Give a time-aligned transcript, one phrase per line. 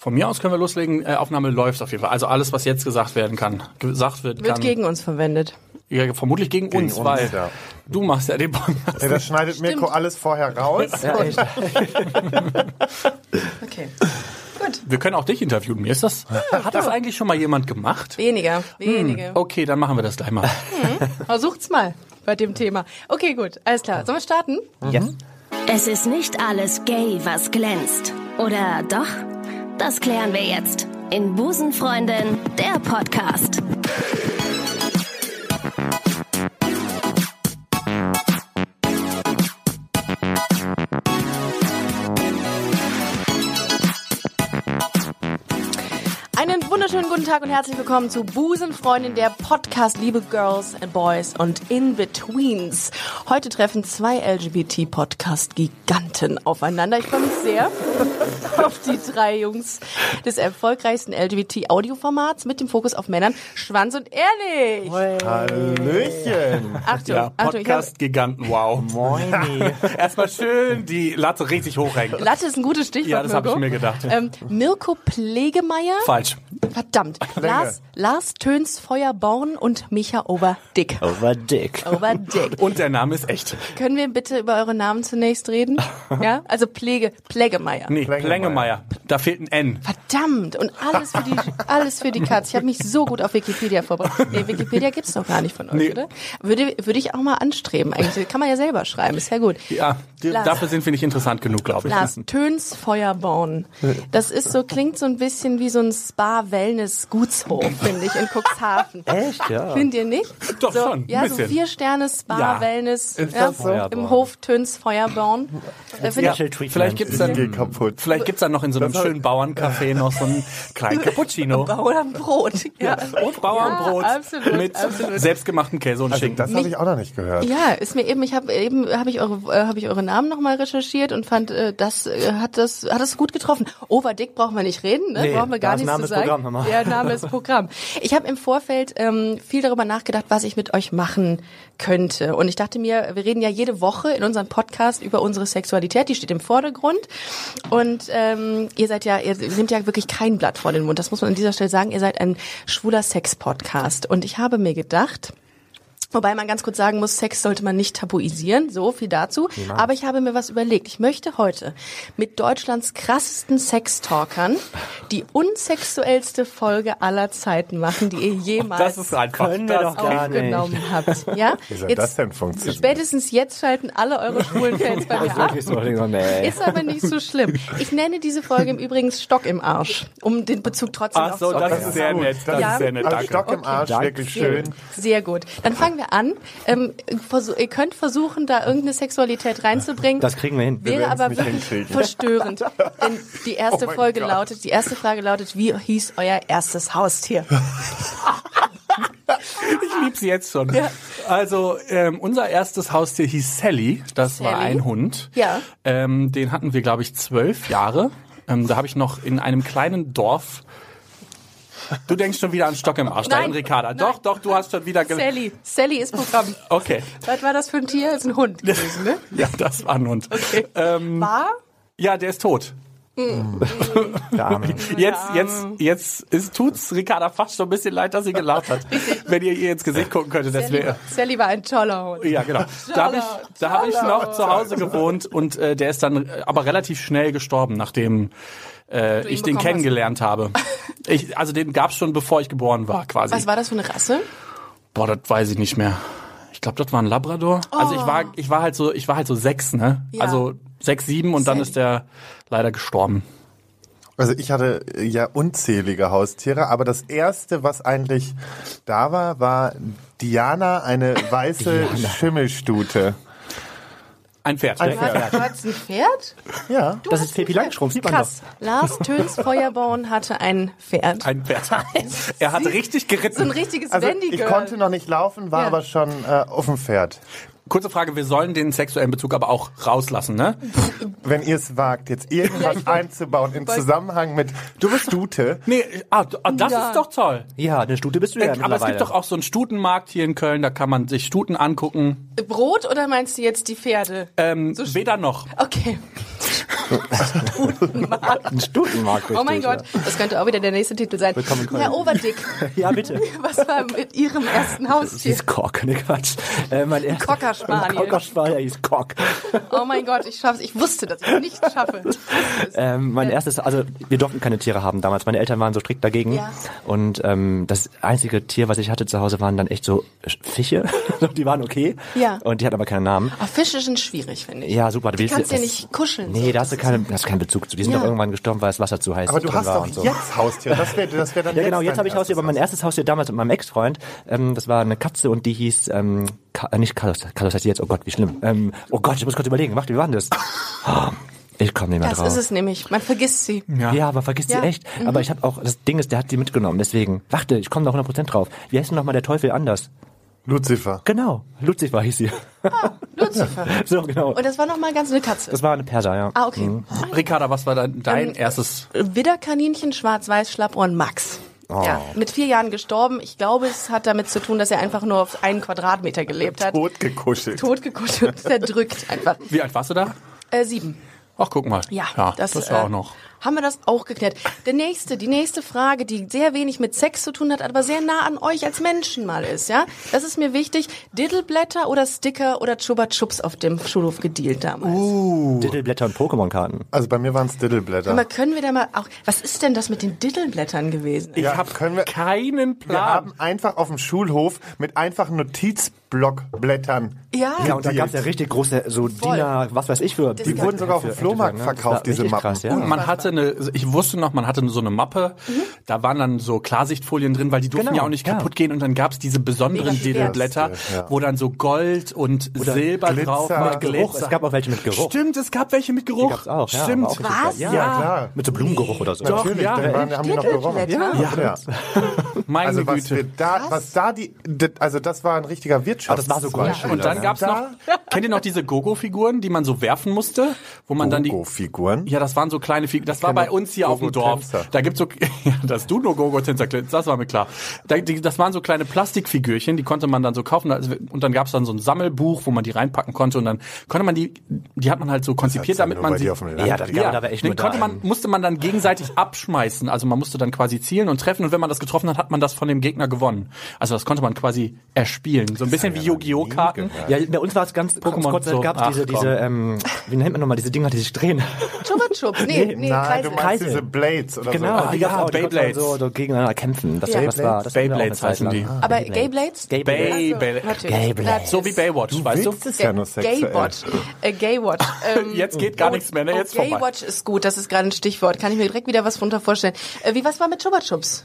[0.00, 1.04] Von mir aus können wir loslegen.
[1.04, 2.10] Äh, Aufnahme läuft auf jeden Fall.
[2.10, 4.60] Also alles, was jetzt gesagt werden kann, gesagt wird, Wird kann.
[4.60, 5.54] gegen uns verwendet.
[5.88, 7.50] ja, vermutlich gegen, Gegen uns, uns, weil ja.
[7.88, 9.02] du machst ja den Podcast.
[9.02, 10.90] Ja, das schneidet Mirko alles vorher raus.
[13.62, 13.88] Okay.
[14.58, 14.80] Gut.
[14.86, 15.82] Wir können auch dich interviewen.
[15.82, 16.24] Mir ist das.
[16.52, 18.18] Hat das eigentlich schon mal jemand gemacht?
[18.18, 19.32] Weniger, wenige.
[19.34, 20.48] Okay, dann machen wir das gleich mal.
[21.26, 21.94] Versucht's mal
[22.24, 22.84] bei dem Thema.
[23.08, 23.60] Okay, gut.
[23.64, 24.04] Alles klar.
[24.04, 24.58] Sollen wir starten?
[24.90, 25.14] Yes.
[25.68, 28.12] Es ist nicht alles gay, was glänzt.
[28.38, 29.06] Oder doch?
[29.78, 33.62] Das klären wir jetzt in Busenfreundin, der Podcast.
[46.40, 51.34] Einen wunderschönen guten Tag und herzlich willkommen zu Busenfreundin, der Podcast, liebe Girls and Boys
[51.36, 52.92] und In-Betweens.
[53.28, 56.98] Heute treffen zwei LGBT-Podcast-Giganten aufeinander.
[56.98, 57.66] Ich freue mich sehr
[58.64, 59.80] auf die drei Jungs
[60.24, 64.92] des erfolgreichsten LGBT-Audioformats mit dem Fokus auf Männern, Schwanz und Ehrlich.
[64.92, 66.76] Hallöchen.
[66.86, 68.80] Achtung, Ja, Podcast-Giganten, wow.
[68.92, 69.72] Moini.
[69.98, 72.20] Erstmal schön die Latte richtig hochhängen.
[72.20, 74.06] Latte ist ein gutes Stichwort, Ja, das habe ich mir gedacht.
[74.08, 75.96] Ähm, Mirko Plegemeier.
[76.06, 76.27] Falsch.
[76.70, 77.18] Verdammt.
[77.40, 80.98] Lars, Lars Töns Feuerborn und Micha Oberdick.
[81.00, 81.84] Over Dick.
[81.90, 82.60] Oberdick.
[82.60, 83.56] Und der Name ist echt.
[83.76, 85.80] Können wir bitte über eure Namen zunächst reden?
[86.22, 86.42] Ja?
[86.48, 87.86] Also Pflege, Plägemeier.
[87.90, 88.26] Nee, Plängemeier.
[88.26, 88.84] Plängemeier.
[89.06, 89.78] Da fehlt ein N.
[89.82, 90.56] Verdammt.
[90.56, 92.48] Und alles für die, alles für die Katz.
[92.48, 94.28] Ich habe mich so gut auf Wikipedia vorbereitet.
[94.32, 95.90] Nee, Wikipedia gibt's doch gar nicht von euch, Nee.
[95.92, 96.08] oder?
[96.42, 97.92] Würde, würde ich auch mal anstreben.
[97.92, 99.16] Eigentlich kann man ja selber schreiben.
[99.18, 99.56] Ist ja gut.
[99.68, 100.44] Ja, Lars.
[100.46, 101.94] dafür sind wir nicht interessant genug, glaube ich.
[101.94, 103.66] Lars Töns Feuerborn.
[104.10, 109.06] Das ist so, klingt so ein bisschen wie so ein Spa-Wellness-Gutshof, finde ich, in Cuxhaven.
[109.06, 109.72] Echt, ja.
[109.72, 110.34] Findet ihr nicht?
[110.60, 112.60] Doch, so, schon, Ja, so vier Sterne Spa, Ja.
[112.60, 113.16] Wellness.
[113.32, 113.70] Ja, so?
[113.90, 115.48] Im Hof Töns Feuerborn.
[116.02, 116.72] Äh, ich- Special Treatment.
[116.72, 118.00] Vielleicht gibt's dann, geh kaputt.
[118.00, 120.44] vielleicht gibt's dann noch in so einem schönen Bauerncafé noch so einen
[120.74, 121.64] kleinen Cappuccino.
[121.64, 122.52] Bauernbrot.
[122.80, 122.96] Ja.
[123.24, 125.18] Und Bauernbrot Ja, absolut, mit absolut.
[125.20, 126.36] selbstgemachten Käse und Also Schinken.
[126.36, 127.44] das habe ich auch noch nicht gehört.
[127.44, 130.28] Ja, ist mir eben, ich habe eben habe ich eure äh, habe ich eure Namen
[130.28, 133.66] nochmal recherchiert und fand äh, das äh, hat das hat das gut getroffen.
[133.88, 135.22] Overdick brauchen wir nicht reden, ne?
[135.22, 136.42] Nee, brauchen wir gar nicht zu sagen.
[136.42, 136.64] Programm.
[136.66, 137.68] Der Name ist Programm.
[138.00, 141.42] Ich habe im Vorfeld ähm, viel darüber nachgedacht, was ich mit euch machen
[141.78, 145.46] könnte und ich dachte mir, wir reden ja jede Woche in unserem Podcast über unsere
[145.46, 146.98] Sexualität, die steht im Vordergrund
[147.70, 150.98] und ähm, ihr seid ja ihr nehmt ja wirklich kein Blatt vor den Mund.
[150.98, 151.92] Das muss man an dieser Stelle sagen.
[151.92, 152.36] Ihr seid ein
[152.66, 155.32] schwuler Sex-Podcast und ich habe mir gedacht
[156.10, 159.48] Wobei man ganz kurz sagen muss, Sex sollte man nicht tabuisieren, so viel dazu.
[159.76, 160.88] Aber ich habe mir was überlegt.
[160.88, 161.74] Ich möchte heute
[162.16, 164.56] mit Deutschlands krassesten Sextalkern
[165.12, 169.50] die unsexuellste Folge aller Zeiten machen, die ihr jemals Das ist einfach.
[169.50, 170.38] Können wir das doch gar nicht.
[170.38, 171.26] aufgenommen habt.
[171.36, 171.56] Ja?
[171.68, 172.76] Wie soll das denn funktionieren?
[172.78, 175.52] Spätestens jetzt schalten alle eure schwulen Fans bei mir ab.
[175.54, 175.74] Wirklich so,
[176.06, 176.48] nee.
[176.48, 177.54] Ist aber nicht so schlimm.
[177.78, 181.48] Ich nenne diese Folge im Übrigen Stock im Arsch, um den Bezug trotzdem Ach so,
[181.48, 181.70] aufzunehmen.
[181.70, 182.36] das ist sehr nett.
[182.46, 182.72] Das Ja.
[182.72, 183.04] ist sehr nett.
[183.04, 183.28] Also Danke.
[183.32, 184.06] Stock im Arsch, Danke.
[184.06, 184.64] wirklich schön.
[184.96, 185.44] Sehr gut.
[185.62, 186.34] Dann fangen wir an.
[186.66, 186.94] Ähm,
[187.58, 190.20] ihr könnt versuchen, da irgendeine Sexualität reinzubringen.
[190.20, 190.84] Das kriegen wir hin.
[190.84, 192.60] Wäre werden's aber wirklich verstörend.
[192.60, 194.28] Denn die erste Oh Folge Gott.
[194.30, 197.44] lautet, die erste Frage lautet, wie hieß euer erstes Haustier?
[199.28, 200.74] Ich lieb's jetzt schon.
[201.28, 204.02] Also ähm, unser erstes Haustier hieß Sally.
[204.14, 204.64] Das war Sally?
[204.64, 205.30] ein Hund.
[205.34, 205.60] Ja.
[205.84, 208.10] Ähm, den hatten wir, glaube ich, zwölf Jahre.
[208.48, 210.62] Ähm, da habe ich noch in einem kleinen Dorf.
[212.06, 213.42] Du denkst schon wieder an Stock im Arsch, Nein.
[213.42, 213.94] dein Ricarda.
[213.94, 215.04] Doch, doch, du hast schon wieder.
[215.04, 215.52] Sally.
[215.62, 216.54] Sally ist Programm.
[216.68, 217.02] Okay.
[217.24, 218.12] Was war das für ein Tier?
[218.14, 219.18] Ist ein Hund gewesen, ne?
[219.30, 220.28] Ja, das war ein Hund.
[220.74, 221.50] Ähm, War?
[221.96, 222.74] ja, der ist tot.
[224.38, 224.74] Arme.
[224.96, 228.80] Jetzt, jetzt, jetzt ist, tut's Ricarda fast schon ein bisschen leid, dass sie gelacht hat.
[229.26, 230.96] Wenn ihr ihr ins Gesicht gucken könntet, das Sally, wäre.
[231.10, 232.24] Sally war ein toller Hund.
[232.24, 232.64] Ja, genau.
[232.94, 236.26] Da habe ich, da hab ich noch zu Hause gewohnt und äh, der ist dann
[236.26, 238.30] äh, aber relativ schnell gestorben, nachdem
[238.90, 240.50] äh, ich den kennengelernt habe.
[241.06, 243.32] Ich, also den gab's schon, bevor ich geboren war, quasi.
[243.32, 244.20] Was war das für eine Rasse?
[244.92, 245.96] Boah, das weiß ich nicht mehr.
[246.52, 247.62] Ich glaube, das war ein Labrador.
[247.70, 250.06] Also ich war, ich war halt so, ich war halt so sechs, ne?
[250.12, 250.24] Ja.
[250.24, 251.62] Also sechs, sieben und dann Sally.
[251.62, 252.04] ist der
[252.50, 253.22] leider gestorben.
[254.18, 258.34] Also ich hatte äh, ja unzählige Haustiere, aber das erste, was eigentlich
[258.84, 259.74] da war, war
[260.20, 261.86] Diana, eine weiße
[262.18, 263.14] Schimmelstute.
[264.44, 264.80] Ein Pferd.
[264.80, 266.34] Ein Du hast, du hast ein Pferd?
[266.68, 267.00] Ja.
[267.10, 268.42] Das ist Pippi Langstrumpf, sieht man Krass.
[268.60, 271.26] Lars Töns Feuerborn hatte ein Pferd.
[271.26, 271.68] Ein Pferd.
[272.38, 273.50] er hat richtig so ein geritten.
[273.50, 275.66] richtiges Also Wendy ich konnte noch nicht laufen, war Ja.
[275.66, 277.20] aber schon äh, auf dem Pferd.
[277.68, 280.56] Kurze Frage, wir sollen den sexuellen Bezug aber auch rauslassen, ne?
[281.22, 284.48] Wenn ihr es wagt, jetzt irgendwas einzubauen im Zusammenhang mit
[284.80, 286.88] Du bist Stute, Nee, ah, ah, das Ja.
[286.88, 287.44] ist doch toll.
[287.56, 290.08] Ja, eine Stute bist du ja Äh, aber es gibt doch auch so einen Stutenmarkt
[290.08, 292.30] hier in Köln, da kann man sich Stuten angucken.
[292.48, 294.28] Brot oder meinst du jetzt die Pferde?
[294.36, 295.46] Ähm, So weder noch.
[295.56, 295.98] Okay.
[296.90, 299.30] Ein Stutenmarkt.
[299.30, 301.34] Oh mein richtig, Gott, das könnte auch wieder der nächste Titel sein.
[301.36, 301.68] Willkommen.
[301.76, 302.36] Herr Overdick,
[302.76, 303.20] Ja, bitte.
[303.40, 305.32] was war mit Ihrem ersten Haustier?
[305.32, 306.36] ist Cock, ne Quatsch.
[306.70, 308.04] Äh, mein erster Cocker Spaniel.
[308.04, 309.14] Cocker Spaniel hieß Cock.
[309.70, 310.60] Oh mein Gott, ich schaff's.
[310.60, 312.02] Ich wusste, dass ich es nicht schaffe.
[312.74, 315.26] Ähm, mein erstes, also wir durften keine Tiere haben damals.
[315.26, 316.32] Meine Eltern waren so strikt dagegen.
[316.34, 316.50] Ja.
[316.86, 320.04] Und ähm, das einzige Tier, was ich hatte zu Hause, waren dann echt so
[320.42, 320.84] Fische.
[321.36, 321.96] die waren okay.
[322.14, 322.38] Ja.
[322.44, 323.32] Und die hatten aber keinen Namen.
[323.38, 324.74] Aber Fische sind schwierig, finde ich.
[324.74, 325.12] Ja, super.
[325.16, 326.32] Willst kannst du ja das- nicht kuscheln.
[326.32, 326.52] Nee, so.
[326.52, 327.76] da hast du Das keine, hast keinen Bezug zu.
[327.76, 327.98] Die sind Ja.
[327.98, 330.04] doch irgendwann gestorben, weil das Wasser zu heiß Aber du hast war doch und so.
[330.04, 330.74] jetzt Haustier.
[330.74, 333.04] Das wäre das wär dann Ja, genau, jetzt habe ich Haustier, aber mein erstes Haustier
[333.04, 333.98] damals mit meinem Ex-Freund,
[334.28, 337.64] ähm, das war eine Katze und die hieß, ähm, Ka äh, nicht Carlos, Carlos heißt
[337.64, 338.36] die jetzt, oh Gott, wie schlimm.
[338.42, 340.30] Ähm, oh Gott, ich muss kurz überlegen, warte, wie war denn das?
[340.86, 341.10] Oh,
[341.58, 342.28] ich komme nicht mehr Das drauf.
[342.28, 342.88] ist es nämlich.
[342.90, 343.64] Man vergisst sie.
[343.66, 344.58] Ja, aber vergiss Ja.
[344.58, 344.62] Mhm.
[344.62, 344.84] sie echt.
[345.06, 347.84] Aber ich habe auch, das Ding ist, der hat die mitgenommen, deswegen, warte, ich komme
[347.84, 348.48] da 100% drauf.
[348.70, 349.90] Wie heißt denn nochmal der Teufel anders?
[350.48, 351.02] Lucifer.
[351.04, 352.30] Genau, Lucifer hieß sie.
[353.16, 353.66] Lucifer.
[353.84, 354.30] so, genau.
[354.30, 355.50] Und das war noch mal ganz eine Katze.
[355.50, 356.30] Das war eine Perser, ja.
[356.32, 356.66] Ah, okay.
[356.66, 356.84] Mhm.
[357.14, 358.88] Ricarda, was war dein, dein Ähm, erstes?
[358.94, 361.38] Widderkaninchen, schwarz-weiß, Schlappohren, Max.
[361.68, 361.82] Oh.
[361.84, 363.20] Ja, mit vier Jahren gestorben.
[363.20, 366.64] Ich glaube, es hat damit zu tun, dass er einfach nur auf einen Quadratmeter gelebt
[366.64, 366.72] hat.
[366.72, 367.60] Totgekuschelt.
[367.60, 369.36] Totgekuschelt, zerdrückt einfach.
[369.50, 370.14] Wie alt warst du da?
[370.50, 370.96] Äh, sieben.
[371.36, 371.82] Ach, guck mal.
[371.90, 373.14] Ja, das, das, ist ja äh, auch noch.
[373.40, 374.34] Haben wir das auch geklärt.
[374.66, 378.00] Der nächste, die nächste Frage, die sehr wenig mit Sex zu tun hat, aber sehr
[378.00, 379.86] nah an euch als Menschen mal ist, ja?
[380.12, 380.88] Das ist mir wichtig.
[381.12, 384.94] Diddleblätter oder Sticker oder Chupa Chups auf dem Schulhof gedealt damals.
[384.94, 385.60] Uh.
[385.60, 386.80] Diddleblätter und Pokémon-Karten.
[386.90, 388.10] Also bei mir waren es Diddleblätter.
[388.10, 391.32] Aber können wir da mal auch, was ist denn das mit den Diddleblättern gewesen?
[391.34, 392.96] Ich Ja, habe wir- keinen wir Plan.
[393.00, 395.36] haben einfach auf dem Schulhof mit einfachen
[396.12, 397.18] Notizblockblättern.
[397.34, 397.52] Ja.
[397.66, 399.20] Ja, und da gab's ja richtig große, so DIN,
[399.70, 400.34] was weiß ich für.
[400.34, 401.64] Die gab- wurden sogar auf dem Flohmarkt ne?
[401.64, 402.40] verkauft, diese Mappen.
[402.40, 402.72] Krass, ja.
[402.74, 405.34] Und man hatte eine, ich wusste noch, man hatte so eine Mappe,
[405.86, 408.34] da waren dann so Klarsichtfolien drin, weil die durften Genau, ja auch nicht ja.
[408.34, 409.98] kaputt gehen und dann gab's diese besonderen.
[410.00, 411.06] Diddleblätter, Ja.
[411.10, 413.24] wo dann so Gold und Silber Glitzer.
[413.24, 413.70] drauf war.
[413.72, 414.14] Mit Geruch.
[414.14, 415.10] Es gab auch welche mit Geruch.
[415.10, 416.42] Stimmt, es gab welche mit Geruch.
[416.44, 417.06] Die auch, ja, Stimmt.
[417.06, 417.58] auch Was?
[417.58, 418.28] Ja, Ja, klar.
[418.34, 419.24] Mit so Blumengeruch oder so.
[419.24, 419.76] Doch, Natürlich, ja.
[419.76, 420.88] dann waren, haben die noch gerochen.
[420.88, 421.54] Ja.
[422.46, 423.16] Meine Also was Güte.
[423.16, 424.34] wir da, was da die,
[424.78, 426.26] also das war ein richtiger Wirtschafts.
[426.26, 426.90] das war so gut.
[426.90, 427.70] Und dann gab's noch,
[428.10, 430.54] kennt ihr noch diese Gogo-Figuren, die man so werfen musste,
[430.86, 432.06] wo man dann die Gogo-Figuren.
[432.06, 433.06] Ja, das waren so kleine Figuren.
[433.06, 434.40] Das war bei uns hier auf dem Dorf.
[434.40, 434.68] Gogo-Tänzer.
[434.70, 435.08] Da gibt's so,
[435.44, 437.46] ja, dass du nur Gogo Tänzer klingst, das war mir klar.
[437.86, 440.70] Das waren so kleine Plastikfigürchen, die konnte man dann so kaufen.
[440.72, 443.38] Also, Und dann gab's dann so ein Sammelbuch, wo man die reinpacken konnte.
[443.38, 446.26] Und dann konnte man die, die hat man halt so konzipiert, damit man sie.
[446.26, 449.88] Ja, das gab aber echt den konnte man, musste man dann gegenseitig abschmeißen.
[449.88, 451.44] Also man musste dann quasi zielen und treffen.
[451.44, 453.50] Und wenn man das getroffen hat, hat man das von dem Gegner gewonnen.
[453.78, 455.56] Also das konnte man quasi erspielen.
[455.56, 456.44] So ein bisschen wie Yu-Gi-Oh!
[456.46, 456.90] Karten.
[457.08, 458.60] Ja, bei uns war es ganz, Pokémon Pokémon so.
[458.60, 461.42] gab es diese, diese, ähm, wie nennt man nochmal, diese Dinger, die sich drehen.
[461.84, 462.40] Chupa Chups?
[462.46, 463.30] Nee, nee, Nein, du Kreisel.
[463.30, 463.66] meinst Kreisel.
[463.68, 464.90] diese Blades oder Genau, so.
[464.92, 465.76] die ja, gab's auch, die konnte man Beyblades.
[465.82, 467.00] so, so gegeneinander kämpfen.
[467.00, 468.64] Das, das war, das auch Beyblades heißen die.
[468.68, 469.00] Ah, Aber.
[469.02, 469.68] Gayblades?
[469.68, 470.38] Gayblades.
[470.82, 471.50] Gayblades.
[471.50, 472.52] so wie Baywatch, Du weißt du?
[472.52, 473.40] willst es ja nur sexuell.
[473.42, 473.76] Gaywatch.
[474.22, 474.84] Äh, Gaywatch.
[475.16, 476.32] Ähm, Jetzt geht gar nichts mehr, ne?
[476.34, 476.70] oh, Jetzt vorbei.
[476.70, 478.38] Gaywatch ist gut, das ist gerade ein Stichwort.
[478.38, 479.74] Kann ich mir direkt wieder was drunter vorstellen.
[480.02, 481.24] Äh, wie, was war mit Chupa Chups?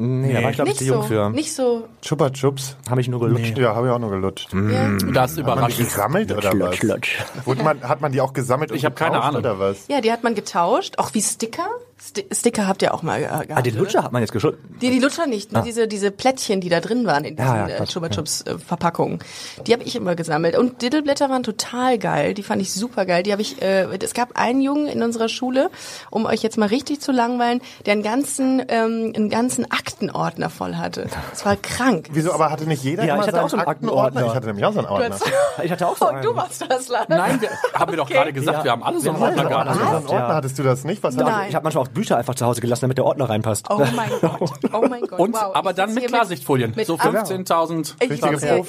[0.00, 1.30] Nee, da war ich glaube ich Nicht zu jung so, für.
[1.30, 1.88] nicht so.
[2.02, 2.76] Chupa Chups.
[2.88, 3.58] Habe ich nur gelutscht.
[3.58, 4.52] Ja, habe ich auch nur gelutscht.
[4.52, 4.96] Ja.
[5.12, 6.54] Das ist Hat man die gesammelt oder was?
[6.54, 7.18] Lutsch, lutsch.
[7.44, 9.40] Wurde man, hat man die auch gesammelt und Ich hab keine Ahnung.
[9.40, 9.88] oder was?
[9.88, 11.66] ja, die hat man getauscht, auch wie Sticker.
[12.00, 13.46] Sti Sticker habt ihr auch mal äh, gehabt.
[13.56, 13.82] Ah, den oder?
[13.82, 14.56] Lutscher hat man jetzt geschult.
[14.80, 17.66] Die, die Lutscher nicht, nur diese, diese Plättchen, die da drin waren in diesen Ja,
[17.68, 19.18] ja, äh, Quatsch, Chupa Chups äh, Verpackungen.
[19.66, 20.56] Die habe ich immer gesammelt.
[20.56, 22.34] Und Diddleblätter waren total geil.
[22.34, 23.24] Die fand ich super geil.
[23.24, 25.70] Die habe ich, äh, es gab einen Jungen in unserer Schule,
[26.10, 30.76] um euch jetzt mal richtig zu langweilen, der einen ganzen, ähm, einen ganzen Aktenordner voll
[30.76, 31.08] hatte.
[31.30, 32.08] Das war krank.
[32.12, 34.04] Wieso, aber hatte nicht jeder Ja, immer ich hatte auch so einen Aktenordner?
[34.06, 34.30] Aktenordner.
[34.30, 35.16] Ich hatte nämlich auch so einen Ordner.
[35.64, 36.22] Ich hatte auch so Oh, einen.
[36.22, 37.06] du warst das, Lana.
[37.08, 38.64] Nein, wir, haben wir doch gerade gesagt, Ja.
[38.64, 39.68] wir haben alle so einen Ordner gehabt.
[39.70, 40.12] Hast du so einen Ja.
[40.20, 40.34] Ordner?
[40.36, 41.02] Hattest du das nicht?
[41.02, 41.46] Was Nein.
[41.48, 43.66] Ich habe manchmal auch Bücher einfach zu Hause gelassen, damit der Ordner reinpasst.
[43.70, 44.50] Oh mein Gott.
[44.72, 45.18] Oh mein Gott.
[45.18, 45.54] Und, wow.
[45.54, 46.72] aber dann mit Klarsichtfolien.
[46.76, 47.94] mit so ab- 15.000.
[48.00, 48.10] Ich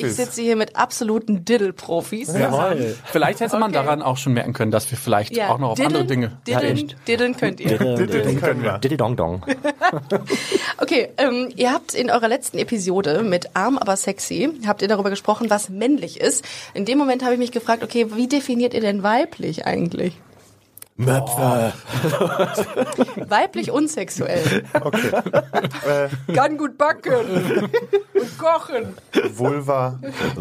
[0.04, 2.34] ich sitze hier mit absoluten Diddle-Profis.
[2.34, 2.96] Jawohl.
[3.06, 3.84] Vielleicht hätte man Okay.
[3.84, 6.38] daran auch schon merken können, dass wir vielleicht Ja, auch noch auf diddeln, andere Dinge.
[6.48, 7.78] Diddeln, diddeln könnt ihr.
[7.78, 8.78] Diddeln können wir.
[8.80, 9.44] Diddy Dong Dong.
[10.78, 15.10] Okay, ähm, ihr habt in eurer letzten Episode mit Arm aber sexy, habt ihr darüber
[15.10, 16.46] gesprochen, was männlich ist.
[16.74, 20.14] In dem Moment habe ich mich gefragt, okay, wie definiert ihr denn weiblich eigentlich?
[21.00, 21.72] Möpfe.
[23.30, 24.66] Weiblich und sexuell.
[24.74, 25.12] Okay.
[26.36, 27.14] Kann gut backen
[28.14, 28.98] und kochen.
[29.34, 29.98] Vulva.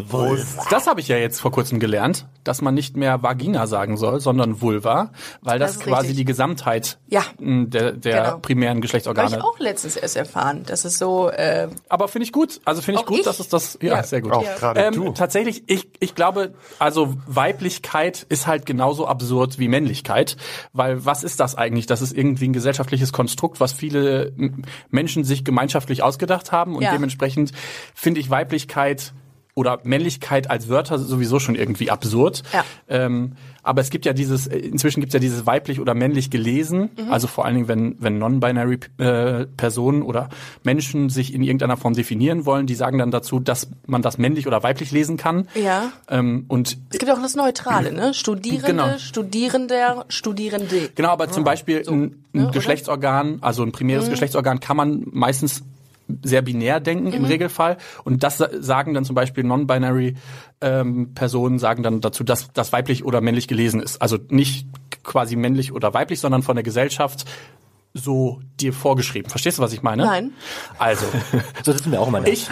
[0.09, 0.59] Brust.
[0.69, 4.19] Das habe ich ja jetzt vor kurzem gelernt, dass man nicht mehr Vagina sagen soll,
[4.19, 6.17] sondern Vulva, weil das, Das quasi richtig.
[6.17, 7.23] die Gesamtheit Ja.
[7.39, 8.37] der, der Genau.
[8.39, 9.37] primären Habe Geschlechtsorgane.
[9.37, 12.59] ich auch letztens erst erfahren, dass es so, äh, Aber finde ich gut.
[12.65, 13.23] Also finde ich gut, ich?
[13.25, 13.77] dass es das.
[13.81, 14.03] Ja, Ja.
[14.03, 14.31] sehr gut.
[14.33, 15.11] Auch gerade Ähm, du.
[15.11, 20.35] tatsächlich, ich, ich glaube, also Weiblichkeit ist halt genauso absurd wie Männlichkeit,
[20.73, 21.85] weil was ist das eigentlich?
[21.85, 24.33] Das ist irgendwie ein gesellschaftliches Konstrukt, was viele
[24.89, 26.91] Menschen sich gemeinschaftlich ausgedacht haben und Ja.
[26.91, 27.51] dementsprechend
[27.93, 29.13] finde ich Weiblichkeit
[29.59, 32.43] oder Männlichkeit als Wörter sowieso schon irgendwie absurd.
[32.53, 32.63] Ja.
[32.87, 36.89] Ähm, aber es gibt ja dieses, inzwischen gibt es ja dieses weiblich oder männlich gelesen,
[36.97, 37.11] Mhm.
[37.11, 40.29] also vor allen Dingen, wenn, wenn non-binary äh, Personen oder
[40.63, 44.47] Menschen sich in irgendeiner Form definieren wollen, die sagen dann dazu, dass man das männlich
[44.47, 45.47] oder weiblich lesen kann.
[45.55, 45.91] Ja.
[46.09, 48.13] Ähm, und Es gibt auch das Neutrale, ne?
[48.13, 48.97] Studierende, Genau.
[48.97, 50.89] Studierender, Studierende.
[50.95, 52.51] Genau, aber zum Beispiel ein, ein ne?
[52.53, 55.63] Geschlechtsorgan, also ein primäres Geschlechtsorgan, kann man meistens
[56.23, 57.77] sehr binär denken im Regelfall.
[58.03, 60.15] Und das sa- sagen dann zum Beispiel non-binary
[60.61, 64.01] ähm, Personen sagen dann dazu, dass das weiblich oder männlich gelesen ist.
[64.01, 64.67] Also nicht
[65.03, 67.25] quasi männlich oder weiblich, sondern von der Gesellschaft
[67.95, 69.29] so dir vorgeschrieben.
[69.31, 70.05] Verstehst du, was ich meine?
[70.05, 70.31] Nein.
[70.77, 71.05] Also,
[71.65, 72.25] So sitzen wir auch immer.
[72.27, 72.47] ich,